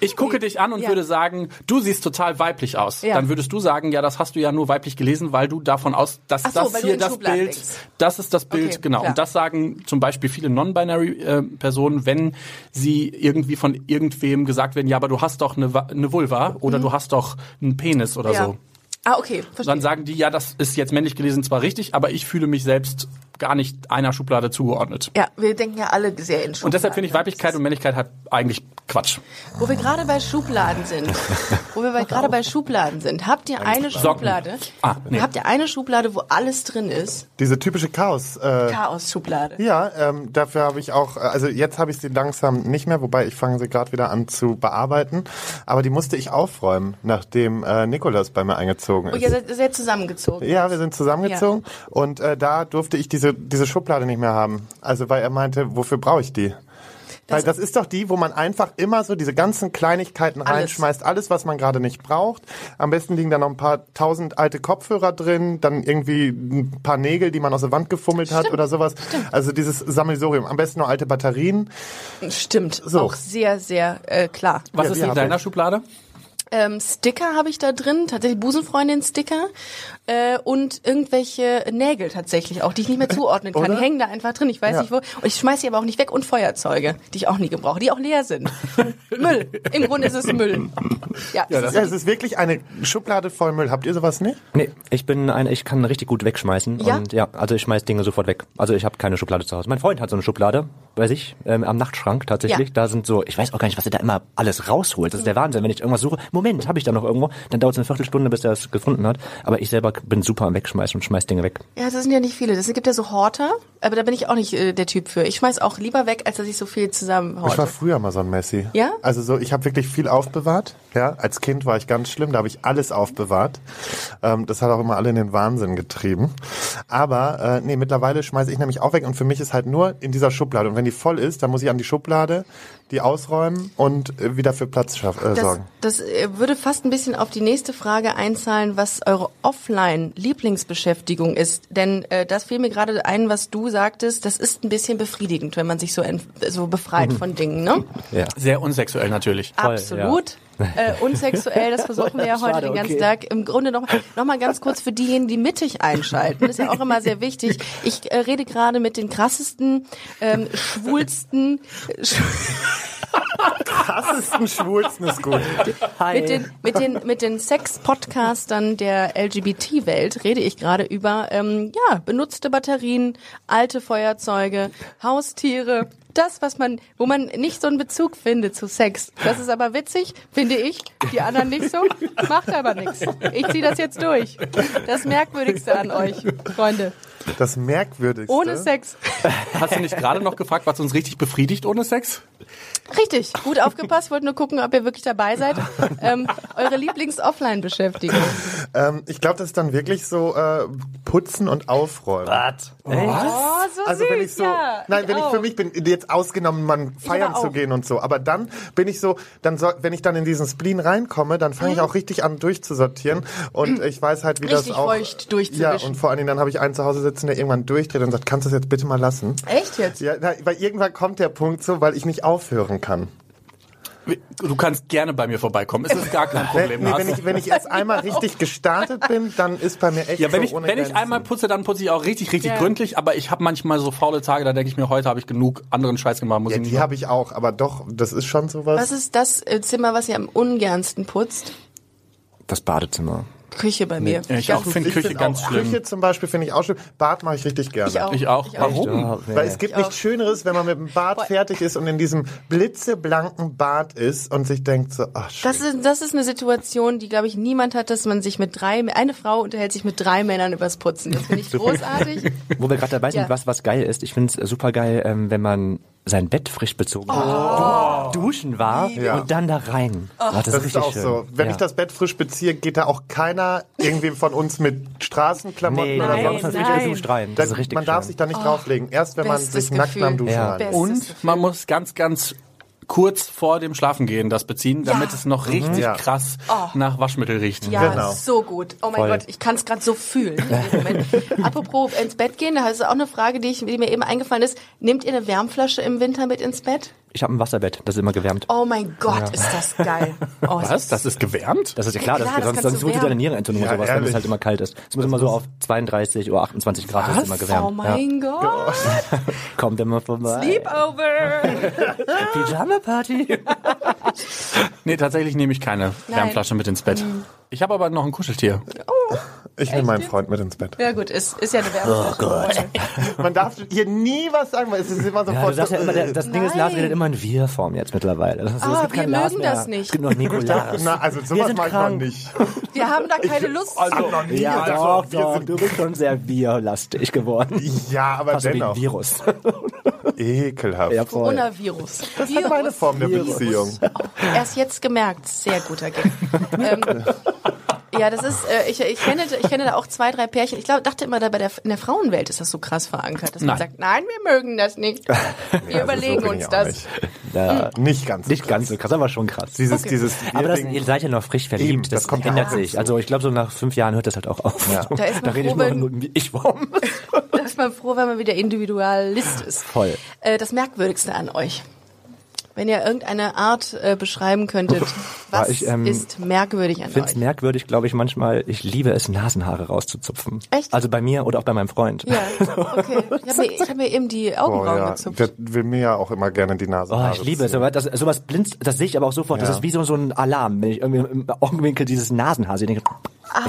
[0.00, 0.88] ich gucke dich an und Ja.
[0.88, 3.02] würde sagen, du siehst total weiblich aus.
[3.02, 3.14] Ja.
[3.14, 5.94] Dann würdest du sagen, ja, das hast du ja nur weiblich gelesen, weil du davon
[5.94, 7.68] aus, dass so, das hier das Schubladen Bild, denkst.
[7.98, 8.98] das ist das Bild, Okay, genau.
[9.00, 9.10] klar.
[9.10, 12.34] Und das sagen zum Beispiel viele Non-Binary-Personen, wenn
[12.72, 16.78] sie irgendwie von irgendwem gesagt werden, ja, aber du hast doch eine, eine Vulva oder
[16.80, 18.34] du hast doch einen Penis oder Mhm.
[18.34, 18.44] Ja.
[18.46, 18.56] so.
[19.04, 19.64] Ah, okay, verstehe.
[19.64, 22.64] Dann sagen die, ja, das ist jetzt männlich gelesen zwar richtig, aber ich fühle mich
[22.64, 23.08] selbst
[23.40, 25.10] gar nicht einer Schublade zugeordnet.
[25.16, 26.64] ja, wir denken ja alle sehr in Schubladen.
[26.66, 29.18] Und deshalb finde ich Weiblichkeit und Männlichkeit hat eigentlich Quatsch.
[29.58, 31.08] Wo wir gerade bei Schubladen sind,
[31.74, 33.90] wo wir gerade bei Schubladen sind, habt ihr eine.
[33.90, 34.58] Schublade?
[34.82, 35.20] Ah, nee.
[35.20, 37.26] Habt ihr eine Schublade, wo alles drin ist?
[37.38, 38.36] Diese typische Chaos.
[38.36, 39.62] Äh, Chaos-Schublade.
[39.62, 43.26] ja, ähm, dafür habe ich auch, also jetzt habe ich sie langsam nicht mehr, wobei
[43.26, 45.24] ich fange sie gerade wieder an zu bearbeiten.
[45.66, 49.14] Aber die musste ich aufräumen, nachdem äh, Nikolas bei mir eingezogen ist.
[49.14, 50.48] Und ihr seid sehr zusammengezogen.
[50.48, 54.66] Ja, wir sind zusammengezogen und äh, da durfte ich diese, diese Schublade nicht mehr haben.
[54.80, 56.54] Also weil er meinte, wofür brauche ich die?
[57.30, 60.52] weil das ist doch die, wo man einfach immer so diese ganzen Kleinigkeiten Alles.
[60.52, 62.42] reinschmeißt, alles, was man gerade nicht braucht.
[62.78, 66.96] Am besten liegen da noch ein paar tausend alte Kopfhörer drin, dann irgendwie ein paar
[66.96, 68.94] Nägel, die man aus der Wand gefummelt hat oder sowas.
[69.30, 70.44] Also dieses Sammelsurium.
[70.44, 71.70] Am besten nur alte Batterien.
[72.28, 72.82] Stimmt.
[72.84, 73.00] So.
[73.00, 74.62] Auch sehr, sehr äh, klar.
[74.72, 75.42] Was Ja, ist in deiner ich.
[75.42, 75.82] Schublade?
[76.52, 79.46] Ähm, Sticker habe ich da drin, tatsächlich Busenfreundin-Sticker
[80.10, 83.62] äh, und irgendwelche Nägel tatsächlich auch, die ich nicht mehr zuordnen kann.
[83.66, 83.76] Oder?
[83.76, 84.80] Die hängen da einfach drin, ich weiß Ja.
[84.82, 84.96] nicht wo.
[84.96, 87.78] Und ich schmeiß sie aber auch nicht weg und Feuerzeuge, die ich auch nie gebrauche,
[87.78, 88.50] die auch leer sind.
[89.16, 89.48] Müll.
[89.72, 90.68] Im Grunde ist es Müll.
[91.32, 93.70] Ja, das ist Ja, es ist wirklich eine Schublade voll Müll.
[93.70, 94.36] Habt ihr sowas nicht?
[94.54, 96.80] Nee, ich bin ein, ich kann richtig gut wegschmeißen.
[96.80, 96.96] Ja?
[96.96, 98.44] Und ja, also ich schmeiß Dinge sofort weg.
[98.58, 99.68] Also ich habe keine Schublade zu Hause.
[99.68, 102.68] Mein Freund hat so eine Schublade bei sich, ähm, am Nachtschrank tatsächlich.
[102.68, 102.74] Ja.
[102.74, 105.12] Da sind so, ich weiß auch gar nicht, was er da immer alles rausholt.
[105.14, 105.62] Das ist der Wahnsinn.
[105.62, 108.30] Wenn ich irgendwas suche, Moment, habe ich da noch irgendwo, dann dauert es eine Viertelstunde,
[108.30, 109.18] bis er es gefunden hat.
[109.44, 111.60] Aber ich selber bin super am Wegschmeißen und schmeiß Dinge weg.
[111.76, 112.52] Ja, das sind ja nicht viele.
[112.52, 115.22] Es gibt ja so Horter, aber da bin ich auch nicht äh, der Typ für.
[115.22, 118.20] Ich schmeiß auch lieber weg, als dass ich so viel Ich war früher mal so
[118.20, 118.66] ein Messi.
[118.72, 118.92] Ja?
[119.02, 120.74] Also so, ich habe wirklich viel aufbewahrt.
[120.94, 123.60] Ja, als Kind war ich ganz schlimm, da habe ich alles aufbewahrt.
[124.22, 126.30] Ähm, das hat auch immer alle in den Wahnsinn getrieben.
[126.88, 129.94] Aber äh, nee, mittlerweile schmeiße ich nämlich auch weg und für mich ist halt nur
[130.00, 130.68] in dieser Schublade.
[130.68, 132.44] Und wenn die voll ist, dann muss ich an die Schublade,
[132.90, 135.64] die ausräumen und äh, wieder für Platz schaff, äh, Das, sorgen.
[135.80, 141.64] das äh, würde fast ein bisschen auf die nächste Frage einzahlen, was eure Offline-Lieblingsbeschäftigung ist.
[141.70, 145.56] Denn äh, das fiel mir gerade ein, was du sagtest, das ist ein bisschen befriedigend,
[145.56, 146.02] wenn man sich so,
[146.48, 147.84] so befreit von Dingen, ne?
[148.10, 148.26] Ja.
[148.36, 149.52] Sehr unsexuell natürlich.
[149.56, 150.36] Voll, Absolut.
[150.60, 153.00] Äh, unsexuell, das versuchen wir ja heute Schade, den ganzen okay.
[153.00, 153.32] Tag.
[153.32, 153.86] Im Grunde noch,
[154.16, 156.40] noch mal ganz kurz für diejenigen, die mittig einschalten.
[156.40, 157.58] Das ist ja auch immer sehr wichtig.
[157.82, 159.86] Ich äh, rede gerade mit den krassesten,
[160.20, 161.60] ähm, schwulsten,
[162.02, 162.16] sch
[163.64, 165.40] Krassesten Schwulsten ist gut.
[166.12, 171.98] mit den, mit den, mit den Sex-Podcastern der LGBT-Welt rede ich gerade über ähm, ja,
[172.04, 174.70] benutzte Batterien, alte Feuerzeuge,
[175.02, 179.12] Haustiere, das, was man, wo man nicht so einen Bezug findet zu Sex.
[179.24, 180.78] Das ist aber witzig, finde ich.
[181.12, 181.78] Die anderen nicht so.
[182.28, 183.00] Macht aber nichts.
[183.32, 184.36] Ich ziehe das jetzt durch.
[184.86, 186.16] Das Merkwürdigste an euch,
[186.54, 186.92] Freunde.
[187.38, 188.32] Das Merkwürdigste.
[188.34, 188.96] Ohne Sex.
[189.60, 192.22] Hast du nicht gerade noch gefragt, was uns richtig befriedigt ohne Sex?
[192.96, 194.10] Richtig, gut aufgepasst.
[194.10, 195.56] Wollte nur gucken, ob ihr wirklich dabei seid.
[196.00, 196.26] Ähm,
[196.56, 198.16] eure Lieblings-Offline-Beschäftigung.
[198.74, 200.66] Ähm, ich glaube, das ist dann wirklich so äh,
[201.04, 202.26] Putzen und Aufräumen.
[202.28, 202.72] Was?
[202.84, 202.90] Oh,
[203.74, 204.84] so Also süß, wenn ich so, ja.
[204.88, 205.30] nein, wenn ich auch.
[205.30, 208.00] für mich bin, jetzt ausgenommen, man feiern zu gehen und so.
[208.00, 211.52] Aber dann bin ich so, dann so, wenn ich dann in diesen Spleen reinkomme, dann
[211.54, 214.52] fange ich auch richtig an durchzusortieren und ich weiß halt, wie Mhm.
[214.52, 214.86] Richtig das auch.
[214.86, 215.28] feucht.
[215.52, 218.02] Ja, und vor allen Dingen dann habe ich einen zu Hause sitzen, der irgendwann durchdreht
[218.02, 219.36] und sagt, kannst du das jetzt bitte mal lassen?
[219.46, 220.00] Echt jetzt?
[220.00, 220.14] Ja,
[220.44, 223.08] weil irgendwann kommt der Punkt so, weil ich nicht aufhören kann.
[224.38, 225.84] Du kannst gerne bei mir vorbeikommen.
[225.84, 226.80] Es ist gar kein Wenn, Problem.
[226.82, 230.18] nee, wenn, ich, wenn ich erst einmal richtig gestartet bin, dann ist bei mir echt
[230.20, 232.52] ja, wenn so ich, ohne wenn ich einmal putze, dann putze ich auch richtig, richtig
[232.52, 232.58] Ja.
[232.58, 232.96] gründlich.
[232.98, 235.62] Aber ich habe manchmal so faule Tage, da denke ich mir, heute habe ich genug
[235.70, 236.40] anderen Scheiß gemacht.
[236.40, 238.80] Muss Ja, ich nicht die habe ich auch, aber doch, das ist schon sowas.
[238.80, 241.52] Was ist das äh, Zimmer, was ihr am ungernsten putzt?
[242.46, 243.24] Das Badezimmer.
[243.56, 244.22] Küche bei mir.
[244.28, 245.64] Ja, ich auch Ganz- finde Ich Küche ganz auch, schlimm.
[245.64, 246.76] Küche zum Beispiel finde ich auch schön.
[246.98, 247.90] Bad mache ich richtig gerne.
[247.90, 248.12] Ich auch.
[248.12, 248.48] Ich auch.
[248.56, 248.86] Warum?
[249.02, 249.34] Doch, nee.
[249.34, 249.80] Weil es gibt Ich auch.
[249.80, 251.24] nichts Schöneres, wenn man mit dem Bad Boah.
[251.26, 255.50] fertig ist und in diesem blitzeblanken Bad ist und sich denkt so, ach schön.
[255.50, 258.60] Das ist, das ist eine Situation, die, glaube ich, niemand hat, dass man sich mit
[258.60, 261.12] drei, eine Frau unterhält sich mit drei Männern übers Putzen.
[261.12, 262.32] Das finde ich großartig.
[262.58, 263.28] Wo wir gerade dabei sind, Ja.
[263.28, 265.80] was, was geil ist, ich finde es super geil, ähm, wenn man
[266.10, 269.16] sein Bett frisch bezogen hat, du- duschen war Ja.
[269.20, 270.10] und dann da rein.
[270.18, 271.02] Oh, das, Das ist richtig auch schön.
[271.02, 271.26] so.
[271.32, 271.52] Wenn ja.
[271.52, 276.02] ich das Bett frisch beziehe, geht da auch keiner irgendwie von uns mit Straßenklamotten Nee,
[276.02, 276.68] oder sonst man was.
[276.68, 276.94] nein.
[277.08, 277.34] rein.
[277.36, 278.08] Das ist richtig man darf schön.
[278.08, 278.88] sich da nicht drauflegen.
[278.90, 280.50] Erst wenn man Bestes sich nackt am Duschen Ja.
[280.50, 280.58] rein.
[280.58, 282.34] Bestes Und man muss ganz, ganz
[282.90, 285.94] kurz vor dem Schlafengehen das beziehen, damit es noch richtig Ja.
[285.94, 286.38] krass
[286.74, 287.70] nach Waschmittel riecht.
[287.70, 288.10] Ja, Genau.
[288.10, 288.74] so gut.
[288.82, 289.08] Oh mein Voll.
[289.10, 290.36] Gott, ich kann es gerade so fühlen.
[290.36, 291.06] in dem Moment.
[291.44, 294.42] Apropos ins Bett gehen, da ist auch eine Frage, die, ich, die mir eben eingefallen
[294.42, 294.58] ist.
[294.80, 296.90] Nehmt ihr eine Wärmflasche im Winter mit ins Bett?
[297.12, 298.46] Ich habe ein Wasserbett, das ist immer gewärmt.
[298.48, 300.14] Oh mein Gott, ist das geil.
[300.42, 300.86] Oh, Was?
[300.88, 301.76] Das ist gewärmt?
[301.76, 303.16] Das ist ja klar, Ja, klar, das sonst, sonst du holt dir deine.
[303.16, 304.14] Nierenentzündung Ja, und sowas, wenn es ehrlich.
[304.14, 304.76] halt immer kalt ist.
[304.88, 307.66] Es muss immer so auf 32 oder 28 Grad ist es immer gewärmt.
[307.66, 308.42] Oh mein Gott.
[308.44, 309.18] Ja.
[309.56, 310.40] Kommt immer vorbei.
[310.40, 311.42] Sleepover.
[312.46, 313.38] Pyjama Party.
[314.84, 316.16] Nee, tatsächlich nehme ich keine Nein.
[316.18, 317.04] Wärmflasche mit ins Bett.
[317.50, 318.62] Ich habe aber noch ein Kuscheltier.
[319.60, 320.76] Ich nehme meinen Freund mit ins Bett.
[320.80, 322.64] Ja gut, ist, ist ja eine Wärmflasche.
[323.18, 325.78] Man darf hier nie was sagen, weil es ist immer Ja, sofort du sagst ja
[325.78, 326.58] so, immer, der, äh, das Ding ist, Nein.
[326.58, 328.44] Lars redet immer in Wir-Form jetzt mittlerweile.
[328.44, 329.52] Das ist, Ah, es gibt wir kein Lars mögen mehr.
[329.52, 329.80] das nicht.
[329.86, 330.80] Es gibt noch Nikolaus.
[330.82, 332.00] Na, also Wir sowas sind mag ich krank.
[332.00, 332.30] nicht.
[332.72, 333.76] Wir haben da keine Lust.
[333.78, 337.60] Also, noch nie Ja, gesagt, doch, wir doch, sind- du bist schon sehr wir-lastig geworden.
[337.90, 338.76] Ja, aber Fast wie ein dennoch.
[338.76, 339.14] Virus.
[340.16, 340.92] Ekelhaft.
[340.92, 341.04] Ja.
[341.04, 342.02] Coronavirus.
[342.16, 343.70] Das ist meine Form der Beziehung.
[344.34, 345.26] Erst jetzt gemerkt.
[345.28, 346.04] Sehr guter Gag.
[346.58, 347.04] ähm,
[347.98, 350.58] ja, das ist, äh, ich, ich, kenne, ich kenne da auch zwei, drei Pärchen.
[350.58, 353.34] Ich glaub, dachte immer, da bei der, in der Frauenwelt ist das so krass verankert,
[353.34, 353.58] dass man Nein.
[353.58, 355.08] sagt, nein, wir mögen das nicht.
[355.66, 356.66] Wir Also überlegen so uns ich das.
[356.68, 356.88] Nicht.
[357.32, 358.26] Ja, nicht ganz.
[358.26, 359.52] so nicht ganz so krass, aber schon krass.
[359.56, 359.88] Dieses, Okay.
[359.90, 361.70] dieses aber das, ihr seid ja noch frisch verliebt.
[361.70, 362.78] Eben, das, das kommt ja ändert sich.
[362.78, 364.70] Also ich glaube, so nach fünf Jahren hört das halt auch auf.
[364.72, 364.84] Ja.
[364.84, 366.68] Da ist man rede ich froh, nur, wenn- ich warum.
[367.32, 369.62] Da ist man froh, wenn man wieder Individualist ist.
[369.62, 369.96] Voll.
[370.20, 371.62] Äh, das Merkwürdigste an euch.
[372.56, 374.82] Wenn ihr irgendeine Art äh, beschreiben könntet,
[375.30, 377.18] was ich, ähm, ist merkwürdig an Ich finde es euch?
[377.20, 378.42] merkwürdig, glaube ich, manchmal.
[378.46, 380.40] Ich liebe es, Nasenhaare rauszuzupfen.
[380.50, 380.74] Echt?
[380.74, 382.04] Also bei mir oder auch bei meinem Freund.
[382.08, 382.16] Ja,
[382.76, 383.02] okay.
[383.24, 384.90] Ich habe mir, ich hab mir eben die Oh, Augenbrauen ja.
[384.90, 385.18] gezupft.
[385.20, 386.92] Der will mir ja auch immer gerne die Nase.
[386.94, 387.54] Oh, ich liebe es.
[387.54, 389.40] Aber das, sowas blind, das sehe ich aber auch sofort.
[389.40, 389.54] Das Ja.
[389.54, 392.66] ist wie so, so ein Alarm, wenn ich irgendwie im Augenwinkel dieses Nasenhaar sehe.
[392.66, 392.82] denke,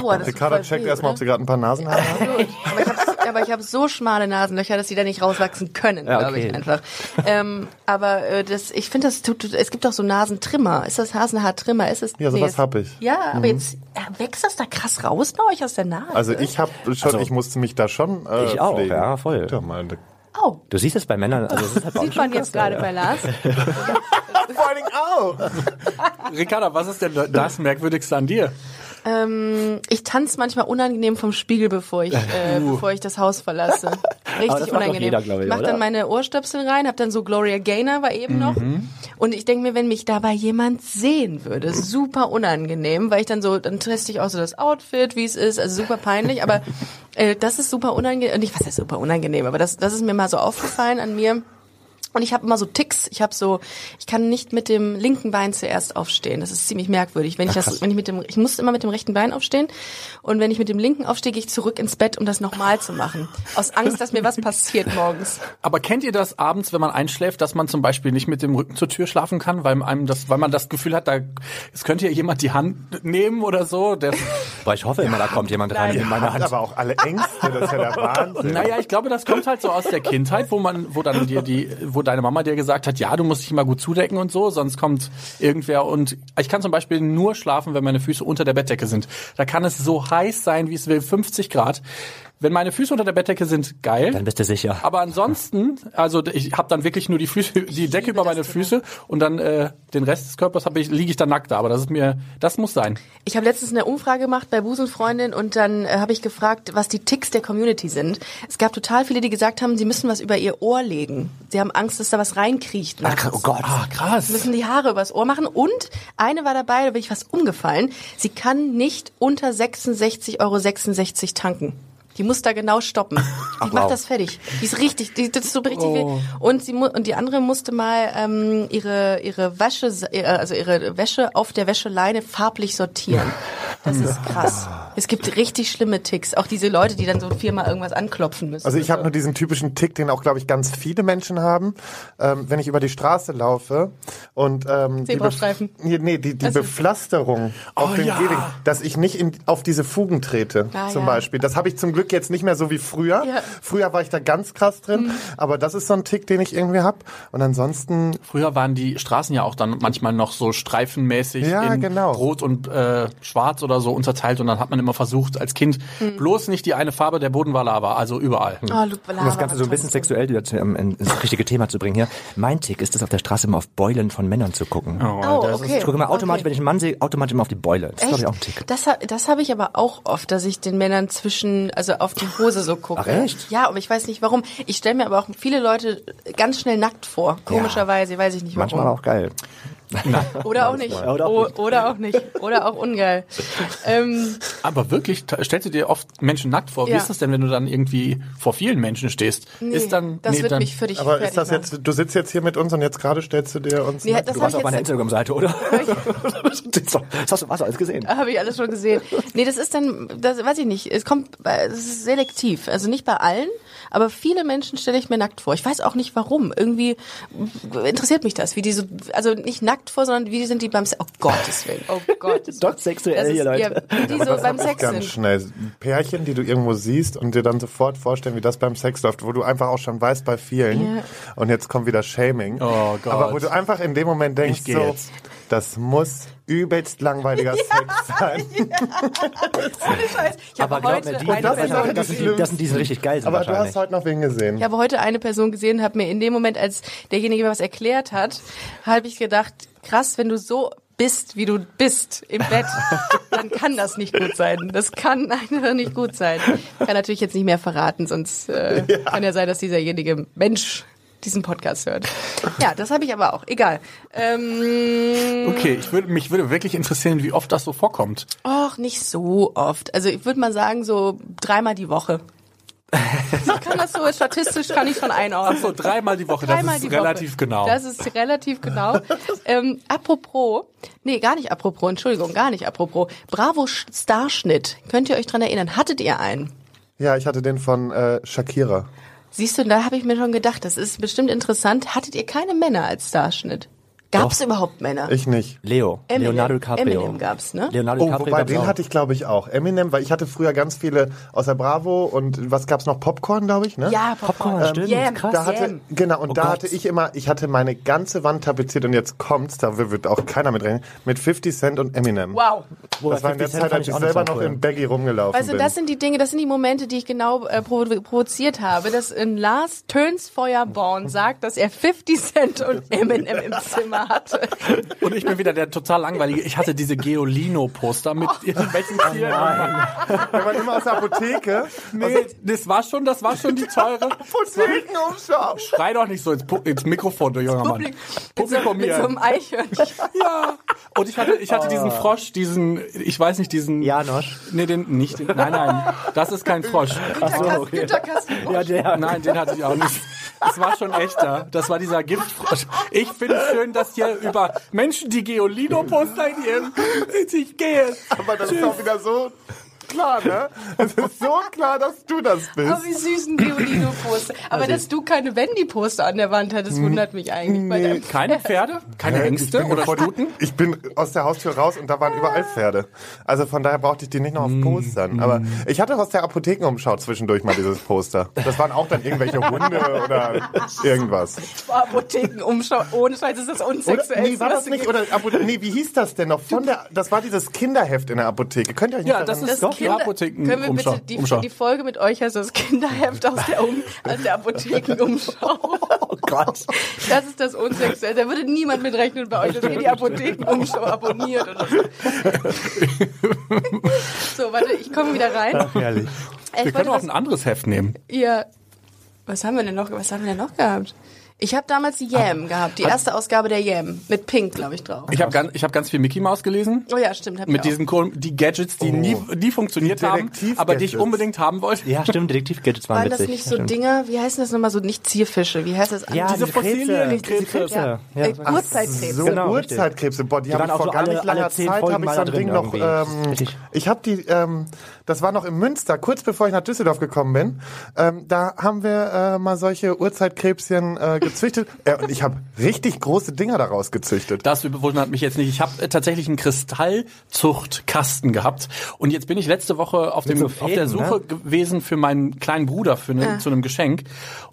[0.00, 2.20] Aua, das ist Ricarda checkt erstmal, ob sie gerade ein paar Nasenhaare hat.
[2.30, 6.18] Aber ich aber ich hab so schmale Nasenlöcher, dass sie da nicht rauswachsen können, Ja,
[6.18, 6.54] glaube ich okay.
[6.56, 6.80] einfach.
[7.26, 10.86] Ähm, aber äh, das, ich finde, das tut, tut- es gibt auch so Nasentrimmer.
[10.86, 11.90] Ist das Nasenhaartrimmer?
[11.90, 12.12] Ist es?
[12.18, 12.88] Ja, sowas es- hab ich.
[13.00, 16.14] Ja, aber jetzt äh, wächst das da krass raus bei euch aus der Nase.
[16.14, 18.90] Also ich habe schon, ich musste mich da schon äh, Ich auch, pflegen.
[18.94, 19.46] ja, voll.
[19.50, 19.98] Ja, meine,
[20.42, 21.46] oh, Du siehst es bei Männern.
[21.46, 22.80] Also das ist halt sieht man jetzt gerade ja.
[22.80, 23.18] bei Lars.
[24.54, 26.32] Vor allen Dingen auch.
[26.36, 28.52] Ricarda, was ist denn das Merkwürdigste an dir?
[29.04, 33.90] Ähm, ich tanze manchmal unangenehm vom Spiegel, bevor ich, äh, bevor ich das Haus verlasse.
[34.40, 35.02] Richtig unangenehm.
[35.02, 35.68] jeder, glaube ich, mach oder?
[35.68, 38.56] dann meine Ohrstöpsel rein, hab dann so Gloria Gaynor war eben noch.
[39.18, 43.42] Und ich denke mir, wenn mich dabei jemand sehen würde, super unangenehm, weil ich dann
[43.42, 46.62] so, dann teste ich auch so das Outfit, wie es ist, also super peinlich, aber
[47.14, 48.36] äh, das ist super unangenehm.
[48.36, 51.14] Und ich was ist super unangenehm, aber das, das ist mir mal so aufgefallen an
[51.16, 51.42] mir.
[52.12, 53.08] Und ich habe immer so Ticks.
[53.10, 53.60] Ich habe so,
[53.98, 56.40] ich kann nicht mit dem linken Bein zuerst aufstehen.
[56.40, 57.38] Das ist ziemlich merkwürdig.
[57.38, 59.68] Wenn ich das, wenn ich mit dem, ich muss immer mit dem rechten Bein aufstehen.
[60.22, 62.80] Und wenn ich mit dem linken aufstehe, gehe ich zurück ins Bett, um das nochmal
[62.80, 63.28] zu machen.
[63.54, 65.40] Aus Angst, dass mir was passiert morgens.
[65.62, 68.54] Aber kennt ihr das abends, wenn man einschläft, dass man zum Beispiel nicht mit dem
[68.54, 71.20] Rücken zur Tür schlafen kann, weil einem das, weil man das Gefühl hat, da
[71.72, 73.96] es könnte ja jemand die Hand nehmen oder so.
[73.96, 74.12] Der,
[74.64, 76.44] Boah, ich hoffe immer, da kommt jemand rein in meine Hand.
[76.44, 78.52] aber auch alle Ängste, das ist ja der Wahnsinn.
[78.52, 81.42] naja, ich glaube, das kommt halt so aus der Kindheit, wo man, wo dann dir
[81.42, 84.32] die, wo deine Mama dir gesagt hat, ja, du musst dich immer gut zudecken und
[84.32, 88.44] so, sonst kommt irgendwer und ich kann zum Beispiel nur schlafen, wenn meine Füße unter
[88.44, 89.08] der Bettdecke sind.
[89.36, 91.82] Da kann es so heiß sein, wie es will, 50 Grad.
[92.42, 94.10] Wenn meine Füße unter der Bettdecke sind, geil.
[94.10, 94.80] Dann bist du sicher.
[94.82, 98.82] Aber ansonsten, also ich habe dann wirklich nur die Füße, die Decke über meine Füße
[99.06, 101.58] und dann äh, den Rest des Körpers habe ich, liege ich dann nackt da.
[101.58, 102.98] Aber das ist mir, das muss sein.
[103.24, 106.88] Ich habe letztens eine Umfrage gemacht bei Busenfreundin und dann äh, habe ich gefragt, was
[106.88, 108.18] die Ticks der Community sind.
[108.48, 111.30] Es gab total viele, die gesagt haben, sie müssen was über ihr Ohr legen.
[111.50, 113.02] Sie haben Angst, dass da was reinkriecht.
[113.02, 113.28] nachts.
[113.32, 113.62] oh Gott.
[113.62, 114.30] Ah, krass.
[114.30, 115.46] müssen die Haare übers Ohr machen.
[115.46, 117.92] Und eine war dabei, da bin ich fast umgefallen.
[118.16, 120.58] Sie kann nicht unter 66,66 Euro
[121.34, 121.74] tanken.
[122.18, 123.18] Die muss da genau stoppen.
[123.64, 123.90] Die macht wow.
[123.90, 124.38] das fertig.
[124.60, 125.84] Die ist richtig, die, das ist so richtig.
[125.84, 126.20] Oh.
[126.40, 131.34] Und sie und die andere musste mal ähm, ihre ihre Wäsche, äh, also ihre Wäsche
[131.34, 133.32] auf der Wäscheleine farblich sortieren.
[133.84, 134.68] Das ist krass.
[134.94, 136.34] Es gibt richtig schlimme Ticks.
[136.34, 138.64] Auch diese Leute, die dann so viermal irgendwas anklopfen müssen.
[138.66, 141.74] Also ich habe nur diesen typischen Tick, den auch, glaube ich, ganz viele Menschen haben.
[142.20, 143.90] Ähm, wenn ich über die Straße laufe
[144.34, 145.18] und ähm, die.
[145.18, 148.18] Bef- nee, nee, die, die Also- Bepflasterung auf Oh, dem ja.
[148.18, 151.06] Gehweg, dass ich nicht in, auf diese Fugen trete, Ah, zum ja.
[151.06, 151.40] Beispiel.
[151.40, 153.24] Das habe ich zum Glück jetzt nicht mehr so wie früher.
[153.24, 153.34] Ja.
[153.34, 153.38] Mhm.
[153.62, 156.54] Früher war ich da ganz krass drin, aber das ist so ein Tick, den ich
[156.54, 157.04] irgendwie hab.
[157.32, 161.80] Und ansonsten Früher waren die Straßen ja auch dann manchmal noch so streifenmäßig Ja, in
[161.80, 162.12] genau.
[162.12, 165.78] Rot und äh, Schwarz oder so unterteilt und dann hat man immer versucht als Kind
[166.18, 168.58] bloß nicht die eine Farbe, der Boden war Lava, also überall.
[168.62, 171.44] Oh, Lu- Um das Lava, Ganze so ein bisschen sexuell wieder zu, ähm, ins richtige
[171.44, 172.08] Thema zu bringen hier.
[172.36, 175.00] Mein Tick ist es, auf der Straße immer auf Beulen von Männern zu gucken.
[175.02, 175.78] Oh, okay.
[175.78, 176.44] Ich gucke immer automatisch, Okay.
[176.46, 177.88] wenn ich einen Mann sehe, automatisch immer auf die Beule.
[177.94, 178.66] Das ist, glaube ich, auch ein Tick.
[178.66, 182.26] Das, das habe ich aber auch oft, dass ich den Männern zwischen, also auf die
[182.38, 183.02] Hose so gucke.
[183.02, 183.50] Ach, echt?
[183.50, 184.42] Ja, aber ich weiß nicht warum.
[184.66, 186.02] Ich stelle mir aber auch viele Leute
[186.36, 187.38] ganz schnell nackt vor.
[187.44, 188.70] Komischerweise, weiß ich nicht warum.
[188.70, 189.30] Manchmal auch geil.
[190.44, 190.94] Oder auch nicht.
[190.94, 191.58] Oder auch nicht.
[191.58, 192.20] Oder auch nicht.
[192.40, 193.24] Oder auch ungeil.
[193.84, 196.86] ähm, Aber wirklich, stellst du dir oft Menschen nackt vor?
[196.86, 196.96] Wie Ja.
[196.98, 199.46] ist das denn, wenn du dann irgendwie vor vielen Menschen stehst?
[199.60, 201.60] nee, ist dann, das nee, wird dann, mich für dich Aber ist das machen.
[201.62, 204.04] jetzt, du sitzt jetzt hier mit uns und jetzt gerade stellst du dir uns.
[204.04, 205.54] Nee, nackt- das Du warst auf meiner Instagram-Seite, oder?
[206.42, 206.94] das
[207.30, 208.06] hast du hast du alles gesehen.
[208.06, 209.00] habe ich alles schon gesehen.
[209.34, 210.86] Nee, das ist dann, das weiß ich nicht.
[210.92, 212.68] Es kommt, es ist selektiv.
[212.68, 213.48] Also nicht bei allen,
[213.90, 215.54] aber viele Menschen stelle ich mir nackt vor.
[215.54, 216.52] Ich weiß auch nicht warum.
[216.56, 216.96] Irgendwie
[217.84, 220.86] interessiert mich das, wie die so, also nicht nackt vor, sondern wie sind die beim
[220.86, 221.00] Sex.
[221.02, 221.84] Oh Gottes Willen.
[221.88, 222.72] Oh Gottes Willen.
[222.72, 223.60] Doch sexuell ist, hier, Leute.
[223.60, 223.70] Ja,
[224.02, 225.04] wie die so Das beim Sex ganz sind.
[225.04, 225.46] schnell.
[225.80, 229.22] Pärchen, die du irgendwo siehst und dir dann sofort vorstellen, wie das beim Sex läuft,
[229.22, 230.96] wo du einfach auch schon weißt bei vielen.
[230.96, 231.02] Ja.
[231.36, 232.58] Und jetzt kommt wieder Shaming.
[232.60, 233.12] Oh Gott.
[233.12, 235.10] Aber wo du einfach in dem Moment denkst, so, jetzt.
[235.52, 238.42] Das muss übelst langweiliger Sex sein.
[238.58, 240.36] Ohne Scheiß.
[240.54, 242.40] Ich habe Aber glaub heute mir, die, eine das Person das, sind die, Schlimmste.
[242.40, 244.56] das sind die sind richtig geil Aber du hast heute noch wen gesehen.
[244.56, 248.12] Ich habe heute eine Person gesehen, habe mir in dem Moment, als derjenige was erklärt
[248.12, 248.40] hat,
[248.84, 252.66] habe ich gedacht, krass, wenn du so bist, wie du bist im Bett,
[253.30, 254.70] dann kann das nicht gut sein.
[254.72, 256.40] Das kann einfach nicht gut sein.
[256.78, 260.84] Kann natürlich jetzt nicht mehr verraten, sonst äh, kann ja sein, dass dieserjenige Mensch
[261.24, 262.06] diesen Podcast hört.
[262.60, 263.44] Ja, das habe ich aber auch.
[263.46, 263.80] Egal.
[264.12, 268.26] Ähm, Okay, ich würde, mich würde wirklich interessieren, wie oft das so vorkommt.
[268.44, 269.94] Och, nicht so oft.
[269.94, 272.20] Also ich würde mal sagen, so dreimal die Woche.
[273.32, 275.62] Ich kann das so statistisch kann ich schon einordnen.
[275.62, 276.96] So dreimal die Woche, das Dreimal ist die Woche.
[277.00, 277.66] relativ genau.
[277.66, 278.98] Das ist relativ genau.
[279.46, 280.64] ähm, apropos,
[281.02, 283.10] nee, gar nicht apropos, Entschuldigung, gar nicht apropos.
[283.30, 284.76] Bravo Starschnitt.
[284.90, 285.74] Könnt ihr euch dran erinnern?
[285.76, 286.52] Hattet ihr einen?
[286.98, 288.86] Ja, ich hatte den von äh, Shakira.
[289.34, 291.94] Siehst du, da habe ich mir schon gedacht, das ist bestimmt interessant.
[291.94, 293.68] Hattet ihr keine Männer als Starschnitt?
[294.12, 295.10] Gab es überhaupt Männer?
[295.10, 295.58] Ich nicht.
[295.62, 296.00] Leo.
[296.08, 296.32] Eminem.
[296.32, 296.84] Leonardo DiCaprio.
[296.84, 297.68] Eminem gab's, ne?
[297.72, 298.66] Leonardo Oh, DiCaprio wobei, gab's den auch.
[298.66, 299.48] hatte ich, glaube ich, auch.
[299.48, 303.00] Eminem, weil ich hatte früher ganz viele aus der Bravo und was gab's noch?
[303.00, 303.90] Popcorn, glaube ich, ne?
[303.90, 304.52] Ja, Popcorn.
[304.52, 305.32] Popcorn, stimmt, Yam, krass.
[305.32, 306.50] Da hatte, genau, und Oh da Gott.
[306.52, 310.24] hatte ich immer, ich hatte meine ganze Wand tapeziert und jetzt kommt's, da wird auch
[310.26, 312.34] keiner mit reden, mit 50 Cent und Eminem.
[312.34, 312.64] Wow.
[313.00, 314.42] Boah, Das war in der 50 Cent Zeit, als ich auch selber noch cool.
[314.44, 315.58] in Baggy rumgelaufen Also bin.
[315.58, 318.90] das sind die Dinge, das sind die Momente, die ich genau äh, provo provoziert habe,
[318.90, 324.40] dass in Lars Töns Feuerborn sagt, dass er 50 Cent und Eminem im Zimmer hatte.
[325.00, 326.40] Und ich bin wieder der total langweilige.
[326.42, 329.32] Ich hatte diese Geolino-Poster mit irgendwelchen Tieren.
[330.32, 334.10] Wenn man immer aus der Apotheke, Nee, das war schon, das war schon die teure.
[334.10, 335.58] Apothekenumschau.
[335.58, 337.80] Schrei doch nicht so ins, Pu- ins Mikrofon, du junger Mann.
[337.82, 337.94] Mit
[338.34, 339.04] Publikum mit so hier.
[339.04, 339.86] einem Eichhörnchen.
[340.14, 340.58] Ja.
[340.96, 343.82] Und ich hatte, ich hatte diesen Frosch, diesen, ich weiß nicht, diesen.
[343.82, 344.38] Janosch.
[344.52, 345.94] Nee, den, nicht den, nein, nein.
[346.14, 346.90] Das ist kein Frosch.
[347.18, 348.34] Günter, Günter Kasten.
[348.50, 348.96] Ja, der.
[348.96, 350.00] Nein, den hatte ich auch nicht.
[350.44, 351.46] Das war schon echter.
[351.50, 352.66] Das war dieser Giftfrosch.
[352.90, 356.72] Ich finde es schön, dass hier über Menschen, die Geolino-Poster in ihrem,
[357.32, 357.96] ich gehe.
[358.10, 359.32] Aber das ist auch wieder so
[359.88, 360.48] klar, ne?
[360.78, 362.72] Es ist so klar, dass du das bist.
[362.72, 364.34] Oh, wie süß ein Violino-Poster.
[364.50, 367.68] Aber dass du keine Wendy-Poster an der Wand hattest, wundert mich eigentlich.
[367.68, 368.80] bei deinem- Keine Pferde?
[368.98, 369.28] Keine Hä?
[369.28, 370.26] Ängste oder vor- Stuten?
[370.38, 372.88] Ich bin aus der Haustür raus und da waren überall Pferde.
[373.24, 375.20] Also von daher brauchte ich die nicht noch auf Postern.
[375.20, 378.30] Aber ich hatte aus der Apothekenumschau zwischendurch mal dieses Poster.
[378.34, 380.50] Das waren auch dann irgendwelche Hunde oder
[380.82, 381.36] irgendwas.
[381.68, 382.82] Apothekenumschau.
[382.92, 384.22] Ohne Scheiß ist das unsexuell.
[384.22, 384.86] nee, war das nicht?
[384.86, 385.04] Oder
[385.44, 386.40] nee, wie hieß das denn noch?
[386.40, 388.74] Von der, das war dieses Kinderheft in der Apotheke.
[388.74, 390.92] Könnt ihr euch nicht Ja, das ist doch Kinder- Apotheken Können wir Umschau.
[390.92, 391.40] bitte die, Umschau.
[391.40, 395.78] die Folge mit euch heißt das Kinderheft aus der, um, aus der Apothekenumschau.
[396.12, 396.66] Oh Gott.
[397.08, 398.14] Das ist das Unsexuell.
[398.14, 401.76] Da würde niemand mit rechnen bei euch, dass ihr die Apothekenumschau abonniert oder so.
[404.36, 405.68] so, warte, ich komme wieder rein.
[405.72, 406.04] Herrlich.
[406.04, 407.94] Äh, Wir Ich können wollte auch was, ein anderes Heft nehmen.
[408.08, 408.46] ihr,
[409.26, 410.94] was haben wir denn noch, was haben wir denn noch gehabt?
[411.42, 414.84] Ich habe damals die Yam gehabt, die erste Ausgabe der Yam mit Pink, glaube ich,
[414.84, 415.08] drauf.
[415.10, 416.86] Ich habe ganz, ich hab ganz viel Mickey Mouse gelesen.
[416.94, 417.40] Oh ja, stimmt.
[417.40, 420.96] Hab ich Mit diesen die Gadgets, die nie, nie funktioniert Die haben, aber die ich
[420.96, 421.90] unbedingt haben wollte.
[421.90, 423.30] Ja, stimmt, Detektiv-Gadgets waren Waren das witzig.
[423.34, 423.70] nicht Ja, so stimmt.
[423.70, 426.06] Dinger, wie heißen das nochmal so, nicht Zierfische, wie heißt das?
[426.14, 427.22] Ja, Diese diese Fossilien, Krebse.
[427.22, 427.44] Krebse.
[427.44, 427.74] Diese Krebse.
[427.74, 427.98] Ja.
[428.14, 429.14] Ja, Äh, das- Uhrzeitkrebse.
[429.14, 431.40] So Genau, boah, die, Die habe waren ich auch vor so gar alle- nicht langer
[431.42, 432.72] alle zehn Zeit, habe ich so ein Ding drin noch.
[432.72, 433.56] Das ähm, richtig.
[433.72, 434.66] ich habe die, ähm,
[435.06, 437.60] das war noch in Münster, kurz bevor ich nach Düsseldorf gekommen bin,
[437.96, 443.00] ähm, da haben wir äh, mal solche Uhrzeitkrebschen äh, gezüchtet äh, und ich habe richtig
[443.00, 444.46] große Dinger daraus gezüchtet.
[444.46, 445.48] Das wundert mich jetzt nicht.
[445.48, 450.38] Ich habe äh, tatsächlich einen Kristallzuchtkasten gehabt und jetzt bin ich letzte Woche auf, dem,
[450.38, 451.20] so auf der Fäden, Suche ne?
[451.20, 454.04] gewesen für meinen kleinen Bruder für ne, zu einem Geschenk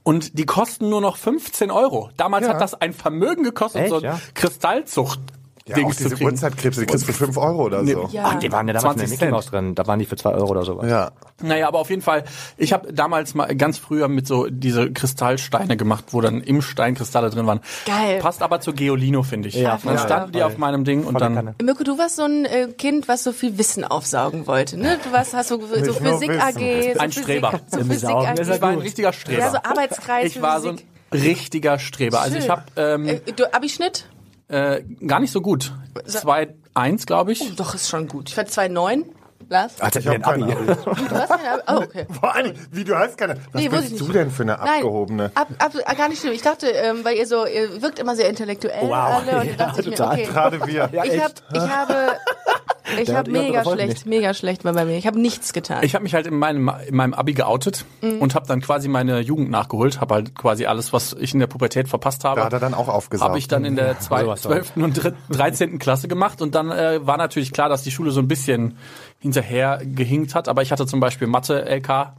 [0.04, 2.10] und die kosten nur noch 15 Euro.
[2.18, 2.54] Damals Ja.
[2.54, 4.20] hat das ein Vermögen gekostet, Echt, so ein ja?
[4.34, 5.20] Kristallzucht.
[5.70, 6.30] Ja, Dings auch diese zu kriegen.
[6.32, 8.10] Uhrzeitkrebse, die kriegst du für 5 Euro oder so.
[8.12, 8.24] Ja.
[8.26, 9.32] Ach, die waren ja damals 20 mit Mickey.
[9.32, 9.76] Mouse drin.
[9.76, 10.90] Da waren die für 2 Euro oder sowas.
[10.90, 11.12] Ja.
[11.42, 12.24] Naja, aber auf jeden Fall,
[12.58, 16.96] ich habe damals mal ganz früher mit so diese Kristallsteine gemacht, wo dann im Stein
[16.96, 17.62] Kristalle drin waren.
[17.86, 18.20] Geil.
[18.20, 19.56] Passt aber zu Geolino, finde ich.
[19.56, 19.98] Ja, dann voll.
[20.00, 21.36] standen die auf meinem Ding und dann...
[21.36, 21.56] Kanne.
[21.62, 24.98] Mirko, du warst so ein äh, Kind, was so viel Wissen aufsaugen wollte, ne?
[25.04, 26.32] Du warst, hast so, so Physik.
[26.32, 27.60] AG, so Ein Physik, Streber.
[27.68, 28.26] so Im Physik AG.
[28.38, 29.40] er Ich war ein richtiger Streber.
[29.40, 30.80] Ja, so Arbeitskreis ich für war so ein
[31.14, 32.22] richtiger Streber.
[32.22, 34.08] Also ich habe ähm, Äh, du, Abischnitt?
[34.50, 35.72] Äh, gar nicht so gut.
[36.06, 37.56] 2-1, glaube ich.
[37.56, 38.30] Doch, ist schon gut.
[38.30, 39.06] Ich war 2,9.
[39.52, 39.74] Lars?
[39.80, 40.54] Ach, Ich habe keine Abi.
[40.54, 40.66] Ahnung.
[40.86, 41.62] Du hast keine Abi?
[41.68, 42.06] Oh, okay.
[42.20, 43.36] Vor allem, wie du hast keine.
[43.52, 44.14] Was Nee, bist ich du nicht.
[44.16, 45.32] denn für eine abgehobene?
[45.34, 46.34] Nein, ab, ab, gar nicht schlimm.
[46.34, 48.94] Ich dachte, ähm, weil ihr so, ihr wirkt immer sehr intellektuell Wow.
[49.28, 49.40] alle.
[49.42, 50.14] Und Ja, dachte ich mir, total.
[50.14, 50.26] okay.
[50.26, 50.90] Gerade wir.
[50.92, 51.94] Ja, ich, hab, ich habe,
[53.02, 54.06] ich habe mega schlecht, nicht.
[54.06, 54.98] mega schlecht war bei mir.
[54.98, 55.84] Ich habe nichts getan.
[55.84, 58.20] Ich habe mich halt in meinem, in meinem Abi geoutet Mhm.
[58.20, 60.00] und habe dann quasi meine Jugend nachgeholt.
[60.02, 62.40] Habe halt quasi alles, was ich in der Pubertät verpasst habe.
[62.42, 63.30] Da hat er dann auch aufgesaugt.
[63.30, 64.72] habe ich dann in der sowas 12.
[64.78, 65.80] und dr- 13.
[65.80, 68.78] Klasse gemacht und dann äh, war natürlich klar, dass die Schule so ein bisschen
[69.20, 72.14] hinterher gehinkt hat, aber ich hatte zum Beispiel Mathe LK.